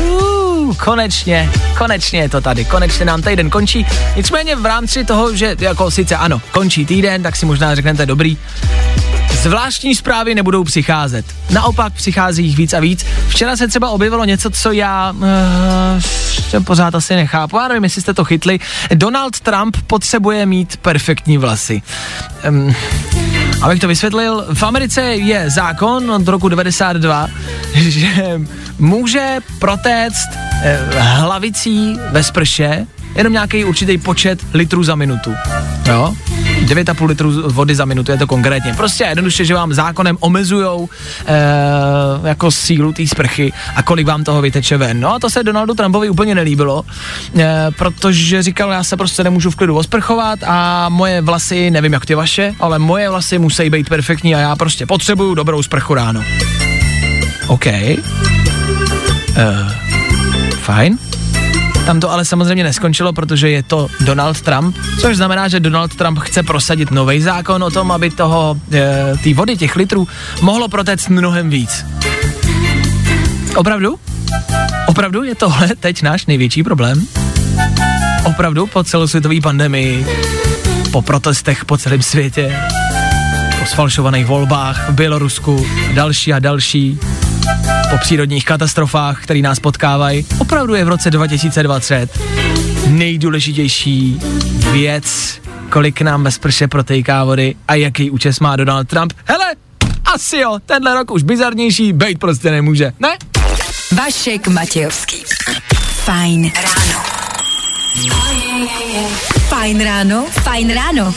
uh, 0.00 0.76
konečně, 0.76 1.50
konečně 1.78 2.20
je 2.20 2.28
to 2.28 2.40
tady, 2.40 2.64
konečně 2.64 3.04
nám 3.04 3.22
týden 3.22 3.50
končí. 3.50 3.86
Nicméně 4.16 4.56
v 4.56 4.66
rámci 4.66 5.04
toho, 5.04 5.36
že 5.36 5.56
jako 5.58 5.90
sice 5.90 6.16
ano, 6.16 6.40
končí 6.50 6.86
týden, 6.86 7.22
tak 7.22 7.36
si 7.36 7.46
možná 7.46 7.74
řeknete 7.74 8.06
dobrý, 8.06 8.36
Zvláštní 9.32 9.94
zprávy 9.94 10.34
nebudou 10.34 10.64
přicházet. 10.64 11.26
Naopak 11.50 11.92
přichází 11.92 12.44
jich 12.44 12.56
víc 12.56 12.72
a 12.72 12.80
víc. 12.80 13.06
Včera 13.28 13.56
se 13.56 13.68
třeba 13.68 13.90
objevilo 13.90 14.24
něco, 14.24 14.50
co 14.50 14.72
já 14.72 15.14
uh, 16.54 16.64
pořád 16.64 16.94
asi 16.94 17.14
nechápu. 17.14 17.56
Já 17.56 17.68
nevím, 17.68 17.84
jestli 17.84 18.02
jste 18.02 18.14
to 18.14 18.24
chytli. 18.24 18.58
Donald 18.94 19.40
Trump 19.40 19.76
potřebuje 19.86 20.46
mít 20.46 20.76
perfektní 20.76 21.38
vlasy. 21.38 21.82
Um, 22.48 22.74
abych 23.62 23.80
to 23.80 23.88
vysvětlil, 23.88 24.46
v 24.54 24.62
Americe 24.62 25.02
je 25.02 25.50
zákon 25.50 26.10
od 26.10 26.28
roku 26.28 26.48
92, 26.48 27.28
že 27.74 28.40
může 28.78 29.38
protéct 29.58 30.28
eh, 30.62 30.80
hlavicí 30.98 31.98
ve 32.10 32.22
sprše 32.22 32.86
jenom 33.18 33.32
nějaký 33.32 33.64
určitý 33.64 33.98
počet 33.98 34.40
litrů 34.54 34.84
za 34.84 34.94
minutu. 34.94 35.34
Jo? 35.88 36.14
9,5 36.68 37.08
litrů 37.08 37.50
vody 37.50 37.74
za 37.74 37.84
minutu 37.84 38.12
je 38.12 38.18
to 38.18 38.26
konkrétně. 38.26 38.74
Prostě 38.74 39.04
jednoduše, 39.04 39.44
že 39.44 39.54
vám 39.54 39.74
zákonem 39.74 40.16
omezujou 40.20 40.88
e, 41.26 42.28
jako 42.28 42.50
sílu 42.50 42.92
té 42.92 43.06
sprchy 43.06 43.52
a 43.74 43.82
kolik 43.82 44.06
vám 44.06 44.24
toho 44.24 44.42
vyteče 44.42 44.76
ven. 44.76 45.00
No 45.00 45.14
a 45.14 45.18
to 45.18 45.30
se 45.30 45.42
Donaldu 45.42 45.74
Trumpovi 45.74 46.10
úplně 46.10 46.34
nelíbilo, 46.34 46.84
e, 47.38 47.66
protože 47.78 48.42
říkal, 48.42 48.70
já 48.70 48.84
se 48.84 48.96
prostě 48.96 49.24
nemůžu 49.24 49.50
v 49.50 49.56
klidu 49.56 49.76
osprchovat 49.76 50.38
a 50.46 50.88
moje 50.88 51.20
vlasy, 51.20 51.70
nevím 51.70 51.92
jak 51.92 52.06
ty 52.06 52.14
vaše, 52.14 52.54
ale 52.60 52.78
moje 52.78 53.10
vlasy 53.10 53.38
musí 53.38 53.70
být 53.70 53.88
perfektní 53.88 54.34
a 54.34 54.38
já 54.38 54.56
prostě 54.56 54.86
potřebuju 54.86 55.34
dobrou 55.34 55.62
sprchu 55.62 55.94
ráno. 55.94 56.24
OK. 57.48 57.66
E, 57.66 57.96
fajn. 60.60 61.07
Tam 61.88 62.00
to 62.00 62.10
ale 62.10 62.24
samozřejmě 62.24 62.64
neskončilo, 62.64 63.12
protože 63.12 63.50
je 63.50 63.62
to 63.62 63.88
Donald 64.00 64.40
Trump, 64.40 64.76
což 65.00 65.16
znamená, 65.16 65.48
že 65.48 65.60
Donald 65.60 65.96
Trump 65.96 66.18
chce 66.18 66.42
prosadit 66.42 66.90
nový 66.90 67.20
zákon 67.20 67.64
o 67.64 67.70
tom, 67.70 67.92
aby 67.92 68.10
toho, 68.10 68.60
e, 69.24 69.34
vody, 69.34 69.56
těch 69.56 69.76
litrů, 69.76 70.08
mohlo 70.42 70.68
protéct 70.68 71.08
mnohem 71.08 71.50
víc. 71.50 71.86
Opravdu? 73.56 73.98
Opravdu 74.86 75.22
je 75.22 75.34
tohle 75.34 75.68
teď 75.80 76.02
náš 76.02 76.26
největší 76.26 76.62
problém? 76.62 77.06
Opravdu 78.24 78.66
po 78.66 78.84
celosvětové 78.84 79.40
pandemii, 79.40 80.06
po 80.90 81.02
protestech 81.02 81.64
po 81.64 81.78
celém 81.78 82.02
světě, 82.02 82.60
po 83.58 83.66
sfalšovaných 83.66 84.26
volbách 84.26 84.88
v 84.88 84.92
Bělorusku, 84.92 85.66
další 85.94 86.32
a 86.32 86.38
další, 86.38 86.98
po 87.90 87.98
přírodních 87.98 88.44
katastrofách, 88.44 89.22
které 89.22 89.40
nás 89.40 89.60
potkávají, 89.60 90.26
opravdu 90.38 90.74
je 90.74 90.84
v 90.84 90.88
roce 90.88 91.10
2020 91.10 92.18
nejdůležitější 92.88 94.20
věc, 94.72 95.40
kolik 95.70 96.00
nám 96.00 96.22
bez 96.22 96.38
prše 96.38 96.68
protejká 96.68 97.24
vody 97.24 97.54
a 97.68 97.74
jaký 97.74 98.10
účes 98.10 98.40
má 98.40 98.56
Donald 98.56 98.88
Trump. 98.88 99.12
Hele, 99.24 99.54
asi 100.14 100.36
jo, 100.36 100.58
tenhle 100.66 100.94
rok 100.94 101.10
už 101.10 101.22
bizarnější 101.22 101.92
být 101.92 102.18
prostě 102.18 102.50
nemůže, 102.50 102.92
ne? 103.00 103.16
Vašek 103.96 104.48
Matějovský. 104.48 105.16
Fajn 106.04 106.52
ráno. 106.54 107.02
Fajn 109.48 109.84
ráno, 109.84 110.26
fajn 110.30 110.74
ráno. 110.74 111.14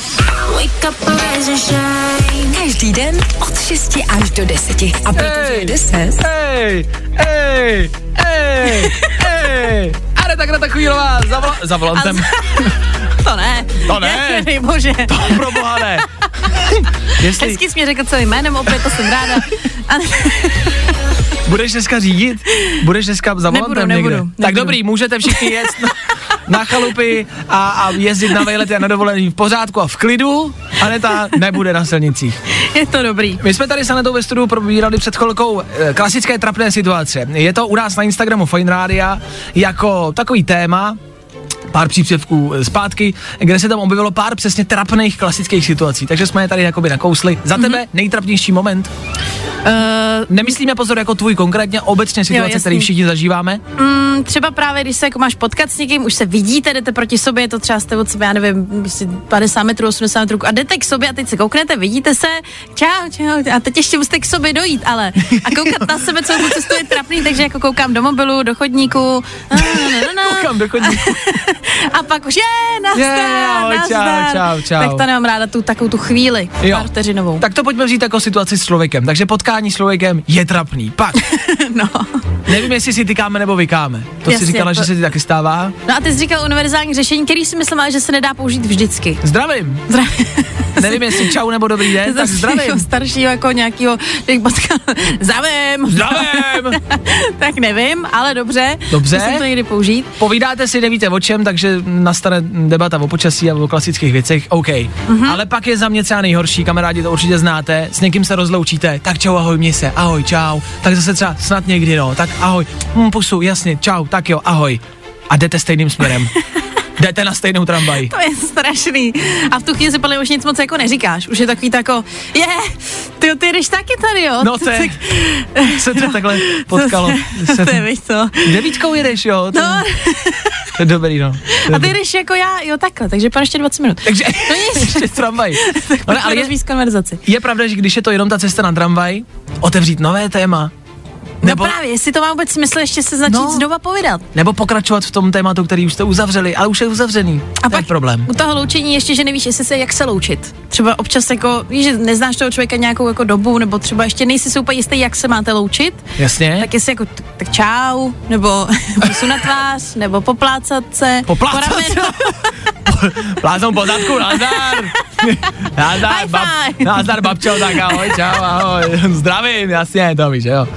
Každý 2.63 2.93
den 2.93 3.17
od 3.39 3.50
6 3.71 3.97
až 4.09 4.29
do 4.31 4.45
10. 4.45 4.81
A 5.05 5.13
protože 5.13 5.53
je 5.59 5.65
10, 5.65 6.09
Hej, 6.23 6.85
hej, 7.13 7.89
hej, 8.13 8.91
hej. 9.19 9.91
Ale 10.25 10.37
tak 10.37 10.49
na 10.49 10.59
takovýlová 10.59 11.19
za, 11.29 11.39
vola- 11.39 11.57
za 11.63 11.77
volantem. 11.77 12.19
To 13.23 13.35
ne. 13.35 13.65
To 13.87 13.99
ne. 13.99 14.41
Dej 14.45 14.59
bože. 14.59 14.93
To 15.07 15.15
pro 15.35 15.51
boha 15.51 15.77
ne. 15.79 15.97
Jestli 17.21 17.49
Hezky 17.49 17.69
jsi 17.69 17.73
mě 17.75 17.85
řekl 17.85 18.03
celým 18.03 18.29
jménem, 18.29 18.55
opět 18.55 18.83
to 18.83 18.89
jsem 18.89 19.09
ráda. 19.09 19.35
A 19.89 19.93
budeš 21.47 21.71
dneska 21.71 21.99
řídit, 21.99 22.37
budeš 22.83 23.05
dneska 23.05 23.35
za 23.37 23.51
Nebudu, 23.51 23.73
volantem 23.73 23.87
nebudu, 23.89 24.15
někde. 24.15 24.31
Tak 24.31 24.45
nebudu. 24.45 24.61
dobrý, 24.61 24.83
můžete 24.83 25.19
všichni 25.19 25.51
jet 25.51 25.67
na, 25.81 25.89
na 26.47 26.65
chalupy 26.65 27.27
a, 27.49 27.69
a 27.69 27.91
jezdit 27.91 28.29
na 28.33 28.43
vejlety 28.43 28.75
a 28.75 28.79
na 28.79 28.87
dovolení 28.87 29.29
v 29.29 29.33
pořádku 29.33 29.81
a 29.81 29.87
v 29.87 29.95
klidu. 29.95 30.55
Aneta 30.81 31.29
nebude 31.39 31.73
na 31.73 31.85
silnicích. 31.85 32.41
je 32.75 32.85
to 32.87 33.03
dobrý. 33.03 33.39
My 33.43 33.53
jsme 33.53 33.67
tady 33.67 33.85
s 33.85 33.89
Anetou 33.89 34.13
ve 34.13 34.23
studiu 34.23 34.47
probírali 34.47 34.97
před 34.97 35.15
chvilkou 35.15 35.61
eh, 35.61 35.93
klasické 35.93 36.39
trapné 36.39 36.71
situace. 36.71 37.27
Je 37.33 37.53
to 37.53 37.67
u 37.67 37.75
nás 37.75 37.95
na 37.95 38.03
Instagramu 38.03 38.45
Fine 38.45 38.71
Radio 38.71 39.07
jako 39.55 40.11
takový 40.11 40.43
téma, 40.43 40.97
pár 41.71 41.87
příspěvků 41.87 42.53
eh, 42.53 42.65
zpátky, 42.65 43.13
kde 43.39 43.59
se 43.59 43.69
tam 43.69 43.79
objevilo 43.79 44.11
pár 44.11 44.35
přesně 44.35 44.65
trapných 44.65 45.17
klasických 45.17 45.65
situací. 45.65 46.05
Takže 46.07 46.27
jsme 46.27 46.41
je 46.41 46.47
tady 46.47 46.63
jakoby 46.63 46.89
nakousli. 46.89 47.39
Za 47.43 47.57
tebe 47.57 47.85
nejtrapnější 47.93 48.51
moment? 48.51 48.89
Nemyslíme 50.29 50.75
pozor 50.75 50.97
jako 50.97 51.15
tvůj 51.15 51.35
konkrétně, 51.35 51.81
obecně 51.81 52.25
situace, 52.25 52.59
které 52.59 52.79
všichni 52.79 53.05
zažíváme. 53.05 53.59
Mm, 53.79 54.23
třeba 54.23 54.51
právě, 54.51 54.83
když 54.83 54.95
se 54.95 55.05
jako 55.05 55.19
máš 55.19 55.35
potkat 55.35 55.71
s 55.71 55.77
někým, 55.77 56.05
už 56.05 56.13
se 56.13 56.25
vidíte, 56.25 56.73
jdete 56.73 56.91
proti 56.91 57.17
sobě, 57.17 57.43
je 57.43 57.47
to 57.47 57.59
třeba 57.59 57.79
jste 57.79 57.97
od 57.97 58.09
sebe, 58.09 58.25
já 58.25 58.33
nevím, 58.33 58.65
prostě 58.65 59.07
50 59.27 59.63
metrů, 59.63 59.87
80 59.87 60.19
metrů 60.19 60.39
a 60.45 60.51
jdete 60.51 60.77
k 60.77 60.85
sobě 60.85 61.09
a 61.09 61.13
teď 61.13 61.27
se 61.27 61.37
kouknete, 61.37 61.77
vidíte 61.77 62.15
se, 62.15 62.27
čau, 62.75 63.09
čau, 63.11 63.53
a 63.55 63.59
teď 63.59 63.77
ještě 63.77 63.97
musíte 63.97 64.19
k 64.19 64.25
sobě 64.25 64.53
dojít, 64.53 64.81
ale 64.85 65.13
a 65.43 65.49
koukat 65.55 65.87
na 65.87 65.99
sebe 65.99 66.21
celou 66.23 66.39
tu 66.39 66.49
cestu 66.49 66.73
je 66.73 66.83
trapný, 66.83 67.23
takže 67.23 67.43
jako 67.43 67.59
koukám 67.59 67.93
do 67.93 68.01
mobilu, 68.01 68.43
do 68.43 68.55
chodníku, 68.55 69.23
na, 69.51 69.57
na, 69.57 69.63
na, 70.01 70.13
na, 70.13 70.35
Koukám 70.41 70.57
do 70.57 70.69
chodníku. 70.69 71.13
a 71.93 72.03
pak 72.03 72.25
už 72.25 72.35
je, 72.35 72.41
nazdar, 72.83 73.17
Je, 73.17 73.45
ahoj, 73.47 73.75
čau, 73.87 73.93
nazdar. 73.97 74.31
čau, 74.55 74.61
čau. 74.61 74.79
Tak 74.79 74.89
to 74.91 74.97
nemám 75.05 75.25
ráda, 75.25 75.47
tu 75.47 75.61
takovou 75.61 75.89
tu 75.89 75.97
chvíli, 75.97 76.49
Jo. 76.61 76.77
pár 76.77 76.87
vteřinovou. 76.87 77.39
Tak 77.39 77.53
to 77.53 77.63
pojďme 77.63 77.85
vzít 77.85 78.01
jako 78.01 78.19
situaci 78.19 78.57
s 78.57 78.65
člověkem. 78.65 79.05
Takže 79.05 79.25
potkání 79.25 79.71
s 79.71 79.75
člověkem 79.75 80.23
je 80.27 80.45
trapný. 80.45 80.91
Pak, 80.95 81.15
No. 81.75 81.89
nevím, 82.47 82.71
jestli 82.71 82.93
si 82.93 83.05
tykáme 83.05 83.39
nebo 83.39 83.55
vykáme. 83.55 84.03
To 84.23 84.31
Jasně, 84.31 84.45
si 84.47 84.51
říkala, 84.51 84.71
to- 84.71 84.73
že 84.73 84.83
se 84.85 84.95
ti 84.95 85.01
taky 85.01 85.19
stává. 85.19 85.71
no 85.87 85.95
a 85.97 85.99
ty 85.99 86.11
jsi 86.13 86.19
říkal 86.19 86.45
univerzální 86.45 86.93
řešení, 86.93 87.25
který 87.25 87.45
si 87.45 87.55
myslím, 87.55 87.79
že 87.91 87.99
se 88.01 88.11
nedá 88.11 88.33
použít 88.33 88.65
vždycky. 88.65 89.17
Zdravím. 89.23 89.81
Nevím, 90.81 91.03
jestli 91.03 91.29
čau 91.29 91.49
nebo 91.49 91.67
dobrý 91.67 91.93
den, 91.93 92.13
tak 92.15 92.27
zdravím. 92.27 92.79
Staršího 92.79 93.31
jako 93.31 93.51
nějakýho, 93.51 93.97
jak 94.27 94.41
potkal, 94.41 94.77
zdravím. 95.19 95.87
Zdravím. 95.91 96.81
tak 97.39 97.55
nevím, 97.55 98.05
ale 98.13 98.33
dobře. 98.33 98.77
Dobře. 98.91 99.17
Musím 99.19 99.37
to 99.37 99.43
někdy 99.43 99.63
použít. 99.63 100.05
Povídáte 100.19 100.67
si, 100.67 100.81
nevíte 100.81 101.09
o 101.09 101.19
čem, 101.19 101.43
takže 101.51 101.83
nastane 101.85 102.41
debata 102.41 102.97
o 102.97 103.07
počasí 103.07 103.51
a 103.51 103.55
o 103.55 103.67
klasických 103.67 104.13
věcech, 104.13 104.47
OK. 104.49 104.67
Mm-hmm. 104.67 105.29
Ale 105.29 105.45
pak 105.45 105.67
je 105.67 105.77
za 105.77 105.89
mě 105.89 106.03
třeba 106.03 106.21
nejhorší, 106.21 106.63
kamarádi 106.63 107.03
to 107.03 107.11
určitě 107.11 107.37
znáte, 107.37 107.89
s 107.91 108.01
někým 108.01 108.25
se 108.25 108.35
rozloučíte, 108.35 108.99
tak 109.03 109.19
čau, 109.19 109.35
ahoj, 109.35 109.57
mě 109.57 109.73
se, 109.73 109.91
ahoj, 109.91 110.23
čau, 110.23 110.59
tak 110.83 110.95
zase 110.95 111.13
třeba 111.13 111.35
snad 111.39 111.67
někdy, 111.67 111.95
no, 111.95 112.15
tak 112.15 112.29
ahoj, 112.41 112.65
hm, 112.95 113.11
pusu, 113.11 113.41
jasně, 113.41 113.77
čau, 113.77 114.05
tak 114.07 114.29
jo, 114.29 114.41
ahoj. 114.45 114.79
A 115.29 115.35
jdete 115.37 115.59
stejným 115.59 115.89
směrem. 115.89 116.27
jdete 117.01 117.23
na 117.23 117.33
stejnou 117.33 117.65
tramvaj. 117.65 118.07
To 118.09 118.19
je 118.19 118.35
strašný. 118.35 119.13
A 119.51 119.59
v 119.59 119.63
tu 119.63 119.73
chvíli 119.73 119.91
si 119.91 119.99
podle 119.99 120.19
už 120.19 120.29
nic 120.29 120.45
moc 120.45 120.59
jako 120.59 120.77
neříkáš. 120.77 121.27
Už 121.27 121.39
je 121.39 121.47
takový 121.47 121.69
to 121.71 121.77
jako, 121.77 122.03
je, 122.33 122.45
ty, 123.19 123.35
ty 123.35 123.51
jdeš 123.51 123.69
taky 123.69 123.93
tady, 124.01 124.23
jo. 124.23 124.41
No 124.45 124.57
to 124.57 124.69
je, 124.69 124.89
se 125.79 125.93
to 125.93 126.11
takhle 126.11 126.39
potkalo. 126.67 127.11
Se 127.55 127.65
to 127.65 127.75
je, 127.75 127.81
víš 127.81 127.99
co. 127.99 128.29
Devítkou 128.53 128.93
jedeš, 128.93 129.25
jo? 129.25 129.51
To, 129.53 129.61
No, 129.61 129.83
to 130.77 130.81
je 130.81 130.85
dobrý, 130.85 131.19
no. 131.19 131.33
Je 131.69 131.75
a 131.75 131.79
ty 131.79 131.93
jdeš 131.93 132.13
jako 132.13 132.33
já, 132.33 132.61
jo 132.61 132.77
takhle, 132.77 133.09
takže 133.09 133.29
pár 133.29 133.43
ještě 133.43 133.57
20 133.57 133.81
minut. 133.81 134.01
Takže, 134.03 134.23
No 134.49 134.55
nic. 134.55 134.75
ještě 134.95 135.07
tramvaj. 135.07 135.53
No, 135.89 135.97
Ale, 136.07 136.21
ale 136.21 136.35
je, 136.35 136.57
konverzaci. 136.67 137.19
je 137.27 137.39
pravda, 137.39 137.67
že 137.67 137.75
když 137.75 137.95
je 137.95 138.01
to 138.01 138.11
jenom 138.11 138.29
ta 138.29 138.39
cesta 138.39 138.61
na 138.61 138.71
tramvaj, 138.71 139.21
otevřít 139.59 139.99
nové 139.99 140.29
téma, 140.29 140.71
nebo, 141.43 141.63
no 141.63 141.69
právě, 141.71 141.89
jestli 141.91 142.11
to 142.11 142.21
má 142.21 142.29
vůbec 142.31 142.49
smysl 142.51 142.79
ještě 142.79 143.03
se 143.03 143.17
začít 143.17 143.33
No. 143.33 143.41
no. 143.43 143.51
znova 143.51 143.79
povídat. 143.79 144.21
nebo 144.35 144.53
pokračovat 144.53 145.03
v 145.05 145.11
tom 145.11 145.31
tématu, 145.31 145.63
který 145.63 145.85
už 145.85 145.93
jste 145.93 146.03
uzavřeli, 146.03 146.55
ale 146.55 146.67
už 146.67 146.81
je 146.81 146.87
uzavřený. 146.87 147.41
A 147.63 147.69
to 147.69 147.75
je 147.75 147.81
pak 147.81 147.87
problém. 147.87 148.25
u 148.29 148.33
toho 148.33 148.55
loučení 148.55 148.93
ještě, 148.93 149.15
že 149.15 149.23
nevíš, 149.23 149.45
jestli 149.45 149.65
se 149.65 149.77
jak 149.77 149.93
se 149.93 150.05
loučit. 150.05 150.55
Třeba 150.69 150.99
občas 150.99 151.29
jako, 151.29 151.65
víš, 151.69 151.85
že 151.85 151.97
neznáš 151.97 152.35
toho 152.35 152.51
člověka 152.51 152.75
nějakou 152.75 153.07
jako 153.07 153.23
dobu, 153.23 153.57
nebo 153.57 153.79
třeba 153.79 154.03
ještě 154.03 154.25
nejsi 154.25 154.51
si 154.51 154.59
úplně 154.59 154.77
jistý, 154.77 154.99
jak 154.99 155.15
se 155.15 155.27
máte 155.27 155.53
loučit, 155.53 155.93
Jasně? 156.17 156.57
tak 156.59 156.73
jestli 156.73 156.91
jako, 156.91 157.05
tak 157.37 157.51
čau, 157.51 158.11
nebo 158.29 158.67
pusu 159.07 159.25
na 159.27 159.37
tvář, 159.39 159.95
nebo 159.95 160.21
poplácat 160.21 160.83
se, 160.91 161.21
Poplácat 161.25 161.63
po 161.69 161.75
ramenu. 161.75 162.11
Pláznou 163.41 163.71
po 163.71 163.85
zadku, 163.85 164.19
nazdar. 164.19 164.75
nazdar, 165.77 166.27
bab, 166.27 166.47
nazdar, 166.79 167.21
babčo, 167.21 167.59
tak 167.59 167.75
ahoj, 167.77 168.11
čau, 168.15 168.41
ahoj. 168.43 168.83
Zdravím, 169.11 169.69
jasně, 169.69 170.15
to 170.15 170.29
víš, 170.29 170.43
jo. 170.45 170.67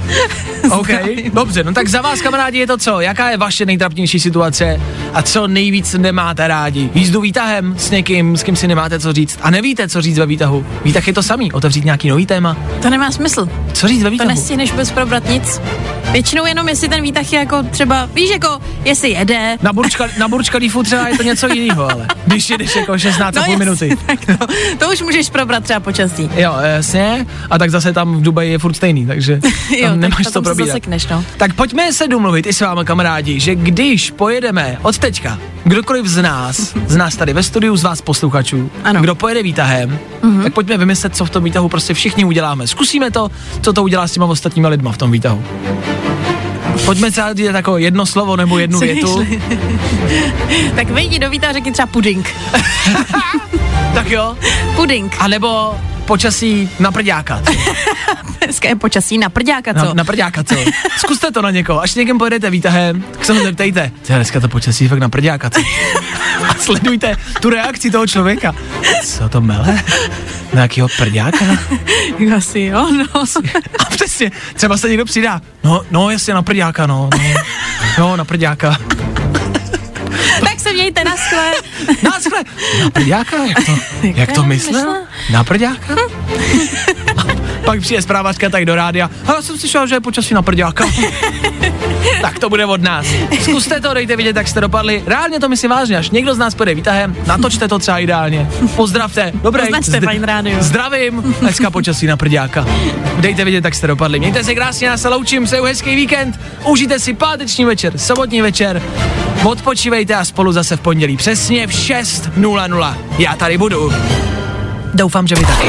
OK, 0.71 0.89
dobře, 1.33 1.65
no 1.65 1.73
tak 1.73 1.89
za 1.89 2.01
vás, 2.01 2.21
kamarádi, 2.23 2.59
je 2.59 2.67
to 2.67 2.79
co? 2.79 3.01
Jaká 3.01 3.31
je 3.31 3.37
vaše 3.37 3.67
nejtrapnější 3.67 4.21
situace 4.21 4.81
a 5.15 5.23
co 5.23 5.47
nejvíc 5.47 5.95
nemáte 5.95 6.49
rádi? 6.49 6.91
Jízdu 6.95 7.21
výtahem 7.21 7.75
s 7.79 7.91
někým, 7.91 8.37
s 8.37 8.43
kým 8.43 8.57
si 8.57 8.69
nemáte 8.69 8.99
co 9.01 9.13
říct 9.13 9.39
a 9.43 9.51
nevíte, 9.51 9.89
co 9.89 10.01
říct 10.03 10.19
ve 10.19 10.27
výtahu. 10.27 10.67
Výtah 10.85 11.07
je 11.07 11.13
to 11.13 11.23
samý, 11.23 11.53
otevřít 11.53 11.85
nějaký 11.85 12.09
nový 12.09 12.27
téma. 12.27 12.57
To 12.83 12.91
nemá 12.91 13.11
smysl. 13.11 13.49
Co 13.73 13.89
říct 13.89 14.03
ve 14.03 14.09
To 14.09 14.11
výtahu? 14.11 14.31
nestihneš 14.31 14.71
vůbec 14.71 14.91
probrat 14.91 15.29
nic. 15.29 15.61
Většinou 16.13 16.47
jenom, 16.47 16.69
jestli 16.69 16.89
ten 16.89 17.03
výtah 17.03 17.33
je 17.33 17.39
jako 17.39 17.63
třeba, 17.63 18.09
víš, 18.15 18.31
jako, 18.31 18.59
jestli 18.85 19.11
jede, 19.11 19.57
Na 19.63 19.73
Burčka, 19.73 20.09
na 20.19 20.29
Burčka 20.29 20.59
třeba 20.85 21.09
je 21.09 21.17
to 21.17 21.23
něco 21.23 21.49
jiného, 21.55 21.91
ale 21.91 22.07
když 22.27 22.51
jedeš 22.51 22.77
jako 22.77 22.99
16 22.99 23.35
no, 23.35 23.45
půl 23.45 23.57
minuty. 23.57 23.97
Tak 24.07 24.27
to, 24.27 24.47
to 24.79 24.93
už 24.93 25.03
můžeš 25.03 25.31
probrat 25.31 25.65
třeba 25.65 25.81
počasí. 25.81 26.31
Jo, 26.37 26.55
jasně. 26.63 27.27
A 27.51 27.59
tak 27.59 27.71
zase 27.71 27.93
tam 27.93 28.17
v 28.17 28.23
Dubaji 28.23 28.51
je 28.51 28.59
furt 28.59 28.75
stejný, 28.75 29.07
takže 29.07 29.41
tam 29.41 29.53
Jo, 29.79 29.97
nemáš 29.97 30.25
to 30.25 30.43
co 30.43 30.54
probírat. 30.55 30.69
zasekneš, 30.69 31.07
no. 31.07 31.25
Tak 31.37 31.55
pojďme 31.55 31.93
se 31.93 32.09
domluvit 32.09 32.47
i 32.47 32.53
s 32.53 32.61
vámi, 32.61 32.81
kamarádi, 32.85 33.41
že 33.41 33.55
když 33.55 34.11
pojedeme 34.11 34.79
od 34.83 34.99
teďka, 34.99 35.39
kdokoliv 35.65 36.07
z 36.07 36.23
nás, 36.23 36.75
z 36.87 36.97
nás 36.97 37.17
tady 37.17 37.33
ve 37.33 37.43
studiu, 37.43 37.77
z 37.77 37.83
vás 37.83 38.01
posluchačů, 38.01 38.71
Ano. 38.85 39.01
kdo 39.01 39.15
pojede 39.15 39.43
výtahem, 39.43 39.99
mm-hmm. 40.23 40.43
tak 40.43 40.55
pojďme 40.55 40.77
vymyslet, 40.79 41.17
co 41.17 41.25
v 41.25 41.31
tom 41.31 41.45
výtahu 41.45 41.69
prostě 41.69 41.95
všichni 41.95 42.25
uděláme. 42.25 42.67
Zkusíme 42.67 43.11
to, 43.11 43.31
co 43.61 43.73
to 43.73 43.83
udělá 43.83 44.09
s 44.09 44.13
těma 44.13 44.27
ostatníma 44.27 44.69
lidma 44.69 44.93
v 44.93 44.99
tom 44.99 45.11
výtahu. 45.11 45.45
Pojďme 46.85 47.11
třeba 47.11 47.35
říct 47.35 47.47
jako 47.47 47.79
jedno 47.79 48.07
slovo 48.07 48.37
nebo 48.37 48.59
jednu 48.59 48.79
větu. 48.81 49.27
Tak 50.77 50.91
vejdi 50.91 51.19
do 51.19 51.31
výtahu 51.31 51.51
a 51.51 51.53
řekni 51.53 51.73
třeba 51.73 51.87
puding. 51.87 52.29
Tak 53.95 54.11
jo. 54.11 54.37
Puding. 54.77 55.17
A 55.19 55.29
nebo 55.29 55.77
počasí 56.05 56.71
na 56.79 56.93
prďáka. 56.93 57.43
Dneska 58.45 58.69
je 58.69 58.77
počasí 58.77 59.19
na 59.19 59.29
prďáka, 59.29 59.75
co? 59.75 59.85
Na, 59.85 59.95
na 59.95 60.05
prďáka, 60.05 60.45
co? 60.45 60.55
Zkuste 60.99 61.31
to 61.31 61.43
na 61.43 61.51
někoho. 61.51 61.81
Až 61.81 61.95
někým 61.95 62.19
pojedete 62.19 62.51
výtahem, 62.51 63.03
tak 63.11 63.25
se 63.25 63.33
mu 63.33 63.43
zeptejte. 63.43 63.91
Ty, 64.03 64.13
dneska 64.13 64.41
to 64.41 64.49
počasí 64.49 64.89
fakt 64.89 64.99
na 64.99 65.09
prďáka, 65.09 65.51
co? 65.51 65.61
A 66.49 66.55
sledujte 66.55 67.17
tu 67.41 67.51
reakci 67.51 67.91
toho 67.91 68.07
člověka. 68.07 68.55
Co 69.05 69.29
to 69.29 69.41
mele? 69.41 69.83
Na 70.55 70.63
jakýho 70.63 70.89
prďáka? 70.99 71.45
Asi 72.37 72.61
jo, 72.61 72.89
no. 72.93 73.25
A 73.79 73.85
přesně, 73.85 74.31
třeba 74.55 74.77
se 74.77 74.89
někdo 74.89 75.05
přidá. 75.05 75.41
No, 75.65 75.83
no, 75.91 76.11
jasně, 76.11 76.35
na 76.35 76.43
prďáka, 76.43 76.87
no. 76.87 77.11
no. 77.13 77.35
Jo, 77.99 78.17
na 78.17 78.25
prďáka. 78.25 78.77
Se 80.65 80.73
mějte 80.73 81.05
na 81.05 81.17
skle. 81.17 81.53
Náschle. 82.03 82.45
Na 82.83 82.91
prďáka? 82.91 83.45
Jak 83.45 83.67
to, 83.67 83.73
jak 84.07 84.33
to 84.33 84.45
myslel? 84.45 84.97
Na 85.31 85.45
prďáka? 85.45 85.97
Pak 87.65 87.81
přijde 87.81 88.03
zprávačka 88.03 88.49
tak 88.49 88.65
do 88.65 88.75
rádia. 88.75 89.11
A 89.27 89.35
já 89.35 89.43
jsem 89.43 89.59
slyšel, 89.59 89.87
že 89.87 89.95
je 89.95 90.01
počasí 90.01 90.35
na 90.35 90.43
prďáka. 90.43 90.85
tak 92.23 92.39
to 92.39 92.49
bude 92.49 92.67
od 92.67 92.83
nás. 92.83 93.07
Zkuste 93.41 93.81
to, 93.81 93.95
dejte 93.95 94.17
vidět, 94.17 94.37
jak 94.37 94.49
jste 94.49 94.61
dopadli. 94.61 95.03
Reálně 95.07 95.41
to 95.41 95.49
myslím 95.49 95.71
vážně, 95.71 95.99
až 95.99 96.11
někdo 96.11 96.35
z 96.35 96.39
nás 96.39 96.55
půjde 96.55 96.75
výtahem, 96.75 97.17
natočte 97.27 97.69
to 97.69 97.79
třeba 97.79 97.99
ideálně. 97.99 98.49
Pozdravte. 98.77 99.33
Dobré. 99.35 99.63
Označte 99.63 100.01
Fajn 100.01 100.23
rádio. 100.23 100.57
Zdravím. 100.63 101.35
Dneska 101.41 101.71
počasí 101.71 102.07
na 102.07 102.17
prďáka. 102.17 102.67
Dejte 103.17 103.45
vidět, 103.45 103.65
jak 103.65 103.75
jste 103.75 103.87
dopadli. 103.87 104.19
Mějte 104.19 104.45
se 104.45 104.55
krásně, 104.55 104.87
já 104.87 104.97
se 104.97 105.09
loučím, 105.09 105.45
přeju 105.45 105.65
hezký 105.65 105.95
víkend. 105.95 106.41
Užijte 106.65 106.99
si 106.99 107.15
páteční 107.15 107.65
večer, 107.65 107.99
sobotní 107.99 108.43
večer. 108.43 108.83
Odpočívejte 109.45 110.15
a 110.15 110.25
spolu 110.25 110.53
zase 110.53 110.77
v 110.77 110.81
pondělí 110.81 111.17
přesně 111.17 111.67
v 111.67 111.71
6.00. 111.71 112.97
Já 113.19 113.37
tady 113.37 113.59
budu. 113.59 113.93
Doufám, 114.95 115.27
že 115.27 115.35
vy 115.35 115.47
taky. 115.47 115.69